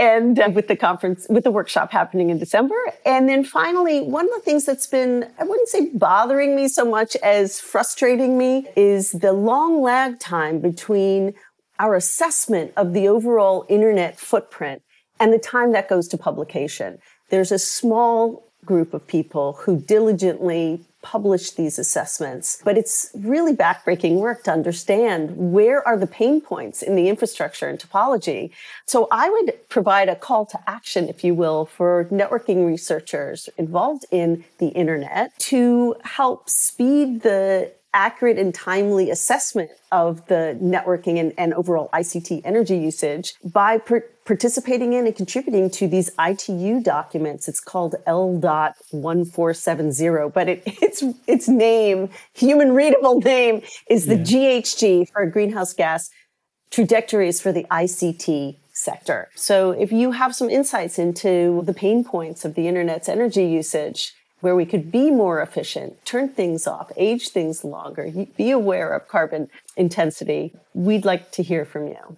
and 0.00 0.40
uh, 0.40 0.50
with 0.52 0.66
the 0.66 0.76
conference, 0.76 1.26
with 1.28 1.44
the 1.44 1.50
workshop 1.50 1.92
happening 1.92 2.30
in 2.30 2.38
December. 2.38 2.74
And 3.04 3.28
then 3.28 3.44
finally, 3.44 4.00
one 4.00 4.24
of 4.24 4.32
the 4.32 4.40
things 4.40 4.64
that's 4.64 4.86
been, 4.86 5.30
I 5.38 5.44
wouldn't 5.44 5.68
say 5.68 5.90
bothering 5.92 6.56
me 6.56 6.68
so 6.68 6.86
much 6.86 7.16
as 7.16 7.60
frustrating 7.60 8.38
me 8.38 8.66
is 8.76 9.12
the 9.12 9.34
long 9.34 9.82
lag 9.82 10.18
time 10.18 10.58
between 10.60 11.34
our 11.78 11.94
assessment 11.94 12.72
of 12.78 12.94
the 12.94 13.08
overall 13.08 13.66
internet 13.68 14.18
footprint 14.18 14.82
and 15.20 15.34
the 15.34 15.38
time 15.38 15.72
that 15.72 15.88
goes 15.88 16.08
to 16.08 16.18
publication. 16.18 16.98
There's 17.28 17.52
a 17.52 17.58
small 17.58 18.49
group 18.64 18.94
of 18.94 19.06
people 19.06 19.54
who 19.54 19.80
diligently 19.80 20.80
publish 21.02 21.52
these 21.52 21.78
assessments. 21.78 22.60
But 22.64 22.76
it's 22.76 23.10
really 23.14 23.54
backbreaking 23.54 24.16
work 24.16 24.44
to 24.44 24.52
understand 24.52 25.52
where 25.52 25.86
are 25.86 25.96
the 25.96 26.06
pain 26.06 26.40
points 26.40 26.82
in 26.82 26.94
the 26.94 27.08
infrastructure 27.08 27.68
and 27.68 27.78
topology. 27.78 28.50
So 28.86 29.08
I 29.10 29.30
would 29.30 29.68
provide 29.68 30.08
a 30.08 30.16
call 30.16 30.46
to 30.46 30.58
action, 30.66 31.08
if 31.08 31.24
you 31.24 31.34
will, 31.34 31.66
for 31.66 32.06
networking 32.06 32.66
researchers 32.66 33.48
involved 33.56 34.04
in 34.10 34.44
the 34.58 34.68
internet 34.68 35.38
to 35.38 35.96
help 36.04 36.50
speed 36.50 37.22
the 37.22 37.72
accurate 37.92 38.38
and 38.38 38.54
timely 38.54 39.10
assessment 39.10 39.70
of 39.90 40.24
the 40.26 40.56
networking 40.62 41.18
and, 41.18 41.32
and 41.36 41.52
overall 41.54 41.88
ICT 41.92 42.42
energy 42.44 42.76
usage 42.76 43.34
by 43.42 43.78
per- 43.78 44.04
participating 44.30 44.92
in 44.92 45.08
and 45.08 45.16
contributing 45.16 45.68
to 45.68 45.88
these 45.88 46.08
ITU 46.16 46.80
documents. 46.80 47.48
It's 47.48 47.58
called 47.58 47.96
L.1470, 48.06 50.32
but 50.32 50.48
it, 50.48 50.62
its, 50.66 51.02
its 51.26 51.48
name, 51.48 52.10
human 52.32 52.72
readable 52.72 53.20
name 53.20 53.62
is 53.88 54.06
the 54.06 54.14
yeah. 54.14 54.60
GHG 54.60 55.10
for 55.10 55.26
greenhouse 55.26 55.72
gas 55.72 56.10
trajectories 56.70 57.40
for 57.40 57.50
the 57.50 57.66
ICT 57.72 58.54
sector. 58.72 59.30
So 59.34 59.72
if 59.72 59.90
you 59.90 60.12
have 60.12 60.36
some 60.36 60.48
insights 60.48 60.96
into 60.96 61.62
the 61.64 61.74
pain 61.74 62.04
points 62.04 62.44
of 62.44 62.54
the 62.54 62.68
internet's 62.68 63.08
energy 63.08 63.46
usage, 63.46 64.14
where 64.42 64.54
we 64.54 64.64
could 64.64 64.92
be 64.92 65.10
more 65.10 65.42
efficient, 65.42 66.04
turn 66.04 66.28
things 66.28 66.68
off, 66.68 66.92
age 66.96 67.30
things 67.30 67.64
longer, 67.64 68.12
be 68.36 68.52
aware 68.52 68.92
of 68.92 69.08
carbon 69.08 69.50
intensity, 69.76 70.54
we'd 70.72 71.04
like 71.04 71.32
to 71.32 71.42
hear 71.42 71.64
from 71.64 71.88
you. 71.88 72.16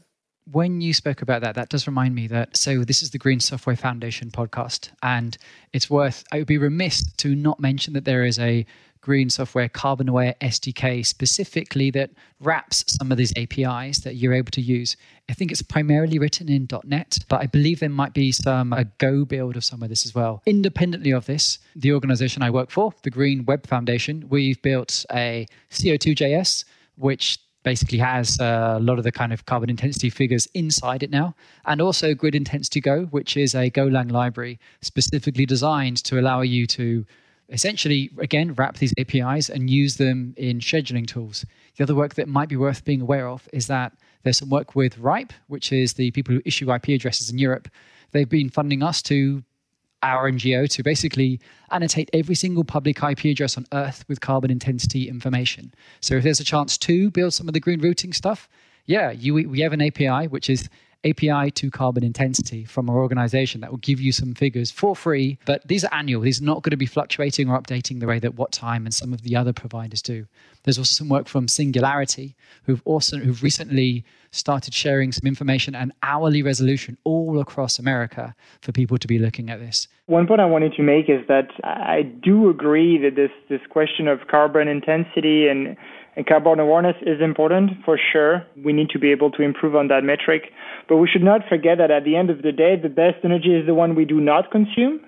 When 0.50 0.80
you 0.80 0.92
spoke 0.92 1.22
about 1.22 1.42
that, 1.42 1.54
that 1.54 1.68
does 1.68 1.86
remind 1.86 2.14
me 2.14 2.26
that 2.28 2.56
so 2.56 2.84
this 2.84 3.02
is 3.02 3.10
the 3.10 3.18
Green 3.18 3.40
Software 3.40 3.76
Foundation 3.76 4.30
podcast, 4.30 4.90
and 5.02 5.36
it's 5.72 5.88
worth. 5.88 6.24
I 6.32 6.38
would 6.38 6.46
be 6.46 6.58
remiss 6.58 7.10
to 7.18 7.34
not 7.34 7.60
mention 7.60 7.94
that 7.94 8.04
there 8.04 8.24
is 8.24 8.38
a 8.38 8.66
Green 9.02 9.28
Software 9.30 9.68
Carbon 9.68 10.08
Aware 10.08 10.36
SDK 10.40 11.04
specifically 11.04 11.90
that 11.90 12.10
wraps 12.38 12.84
some 12.86 13.10
of 13.10 13.18
these 13.18 13.32
APIs 13.36 13.98
that 14.00 14.14
you're 14.14 14.32
able 14.32 14.52
to 14.52 14.60
use. 14.60 14.96
I 15.28 15.32
think 15.32 15.50
it's 15.50 15.60
primarily 15.60 16.20
written 16.20 16.48
in 16.48 16.68
.NET, 16.84 17.18
but 17.28 17.40
I 17.40 17.46
believe 17.46 17.80
there 17.80 17.88
might 17.88 18.14
be 18.14 18.30
some 18.30 18.72
a 18.72 18.84
Go 18.98 19.24
build 19.24 19.56
of 19.56 19.64
some 19.64 19.82
of 19.82 19.88
this 19.88 20.06
as 20.06 20.14
well. 20.14 20.40
Independently 20.46 21.10
of 21.10 21.26
this, 21.26 21.58
the 21.74 21.92
organization 21.92 22.42
I 22.42 22.50
work 22.50 22.70
for, 22.70 22.92
the 23.02 23.10
Green 23.10 23.44
Web 23.44 23.66
Foundation, 23.66 24.28
we've 24.28 24.62
built 24.62 25.04
a 25.12 25.46
CO2JS 25.70 26.64
which 26.96 27.38
basically 27.62 27.98
has 27.98 28.40
uh, 28.40 28.76
a 28.78 28.80
lot 28.80 28.98
of 28.98 29.04
the 29.04 29.12
kind 29.12 29.32
of 29.32 29.46
carbon 29.46 29.70
intensity 29.70 30.10
figures 30.10 30.46
inside 30.54 31.02
it 31.02 31.10
now, 31.10 31.34
and 31.66 31.80
also 31.80 32.14
Grid 32.14 32.34
Intensity 32.34 32.80
Go, 32.80 33.04
which 33.06 33.36
is 33.36 33.54
a 33.54 33.70
Golang 33.70 34.10
library 34.10 34.58
specifically 34.80 35.46
designed 35.46 36.02
to 36.04 36.18
allow 36.18 36.40
you 36.40 36.66
to 36.68 37.04
essentially, 37.48 38.10
again, 38.18 38.54
wrap 38.54 38.78
these 38.78 38.94
APIs 38.98 39.48
and 39.50 39.68
use 39.68 39.96
them 39.96 40.34
in 40.36 40.58
scheduling 40.58 41.06
tools. 41.06 41.44
The 41.76 41.84
other 41.84 41.94
work 41.94 42.14
that 42.14 42.28
might 42.28 42.48
be 42.48 42.56
worth 42.56 42.84
being 42.84 43.02
aware 43.02 43.28
of 43.28 43.48
is 43.52 43.66
that 43.66 43.92
there's 44.22 44.38
some 44.38 44.48
work 44.48 44.74
with 44.74 44.98
Ripe, 44.98 45.32
which 45.48 45.72
is 45.72 45.94
the 45.94 46.10
people 46.12 46.34
who 46.34 46.42
issue 46.44 46.72
IP 46.72 46.88
addresses 46.88 47.30
in 47.30 47.38
Europe. 47.38 47.68
They've 48.12 48.28
been 48.28 48.48
funding 48.48 48.82
us 48.82 49.02
to 49.02 49.42
our 50.02 50.30
NGO 50.30 50.68
to 50.70 50.82
basically 50.82 51.40
annotate 51.70 52.10
every 52.12 52.34
single 52.34 52.64
public 52.64 53.02
IP 53.02 53.24
address 53.26 53.56
on 53.56 53.66
Earth 53.72 54.04
with 54.08 54.20
carbon 54.20 54.50
intensity 54.50 55.08
information. 55.08 55.72
So 56.00 56.16
if 56.16 56.24
there's 56.24 56.40
a 56.40 56.44
chance 56.44 56.76
to 56.78 57.10
build 57.10 57.34
some 57.34 57.48
of 57.48 57.54
the 57.54 57.60
green 57.60 57.80
routing 57.80 58.12
stuff, 58.12 58.48
yeah, 58.86 59.10
you, 59.10 59.34
we 59.34 59.60
have 59.60 59.72
an 59.72 59.82
API 59.82 60.26
which 60.26 60.50
is 60.50 60.68
API 61.04 61.50
to 61.50 61.70
carbon 61.70 62.04
intensity 62.04 62.64
from 62.64 62.88
our 62.88 62.98
organization 62.98 63.60
that 63.60 63.70
will 63.70 63.78
give 63.78 64.00
you 64.00 64.12
some 64.12 64.34
figures 64.34 64.70
for 64.70 64.94
free. 64.94 65.38
But 65.44 65.66
these 65.66 65.84
are 65.84 65.92
annual. 65.92 66.22
These 66.22 66.40
are 66.40 66.44
not 66.44 66.62
going 66.62 66.70
to 66.70 66.76
be 66.76 66.86
fluctuating 66.86 67.48
or 67.48 67.60
updating 67.60 68.00
the 68.00 68.06
way 68.06 68.18
that 68.20 68.36
WattTime 68.36 68.84
and 68.84 68.94
some 68.94 69.12
of 69.12 69.22
the 69.22 69.36
other 69.36 69.52
providers 69.52 70.02
do. 70.02 70.26
There's 70.62 70.78
also 70.78 70.92
some 70.92 71.08
work 71.08 71.28
from 71.28 71.48
Singularity, 71.48 72.36
who've 72.64 72.82
also 72.84 73.18
who've 73.18 73.42
recently 73.42 74.04
started 74.30 74.72
sharing 74.72 75.12
some 75.12 75.26
information 75.26 75.74
and 75.74 75.92
hourly 76.02 76.42
resolution 76.42 76.96
all 77.04 77.40
across 77.40 77.78
America 77.78 78.34
for 78.60 78.72
people 78.72 78.96
to 78.96 79.06
be 79.06 79.18
looking 79.18 79.50
at 79.50 79.60
this. 79.60 79.88
One 80.06 80.26
point 80.26 80.40
I 80.40 80.46
wanted 80.46 80.72
to 80.74 80.82
make 80.82 81.08
is 81.08 81.26
that 81.28 81.48
I 81.64 82.02
do 82.02 82.48
agree 82.48 82.96
that 82.98 83.16
this 83.16 83.30
this 83.48 83.60
question 83.68 84.08
of 84.08 84.20
carbon 84.28 84.68
intensity 84.68 85.48
and 85.48 85.76
and 86.16 86.26
carbon 86.26 86.60
awareness 86.60 86.96
is 87.02 87.20
important 87.20 87.70
for 87.84 87.98
sure. 88.12 88.46
We 88.62 88.72
need 88.72 88.90
to 88.90 88.98
be 88.98 89.10
able 89.10 89.30
to 89.32 89.42
improve 89.42 89.74
on 89.74 89.88
that 89.88 90.04
metric. 90.04 90.50
But 90.88 90.98
we 90.98 91.08
should 91.08 91.22
not 91.22 91.42
forget 91.48 91.78
that 91.78 91.90
at 91.90 92.04
the 92.04 92.16
end 92.16 92.30
of 92.30 92.42
the 92.42 92.52
day, 92.52 92.76
the 92.80 92.88
best 92.88 93.24
energy 93.24 93.54
is 93.54 93.66
the 93.66 93.74
one 93.74 93.94
we 93.94 94.04
do 94.04 94.20
not 94.20 94.50
consume. 94.50 95.00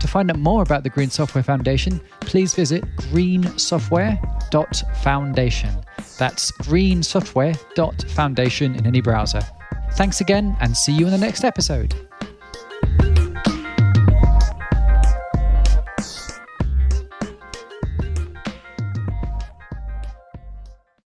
To 0.00 0.08
find 0.08 0.30
out 0.30 0.38
more 0.38 0.62
about 0.62 0.84
the 0.84 0.90
Green 0.90 1.10
Software 1.10 1.44
Foundation, 1.44 2.00
please 2.20 2.54
visit 2.54 2.84
greensoftware.foundation. 2.96 5.70
That's 6.18 6.52
greensoftware.foundation 6.52 8.74
in 8.74 8.86
any 8.86 9.00
browser. 9.00 9.40
Thanks 9.92 10.20
again, 10.20 10.54
and 10.60 10.76
see 10.76 10.92
you 10.92 11.06
in 11.06 11.12
the 11.12 11.18
next 11.18 11.44
episode. 11.44 12.07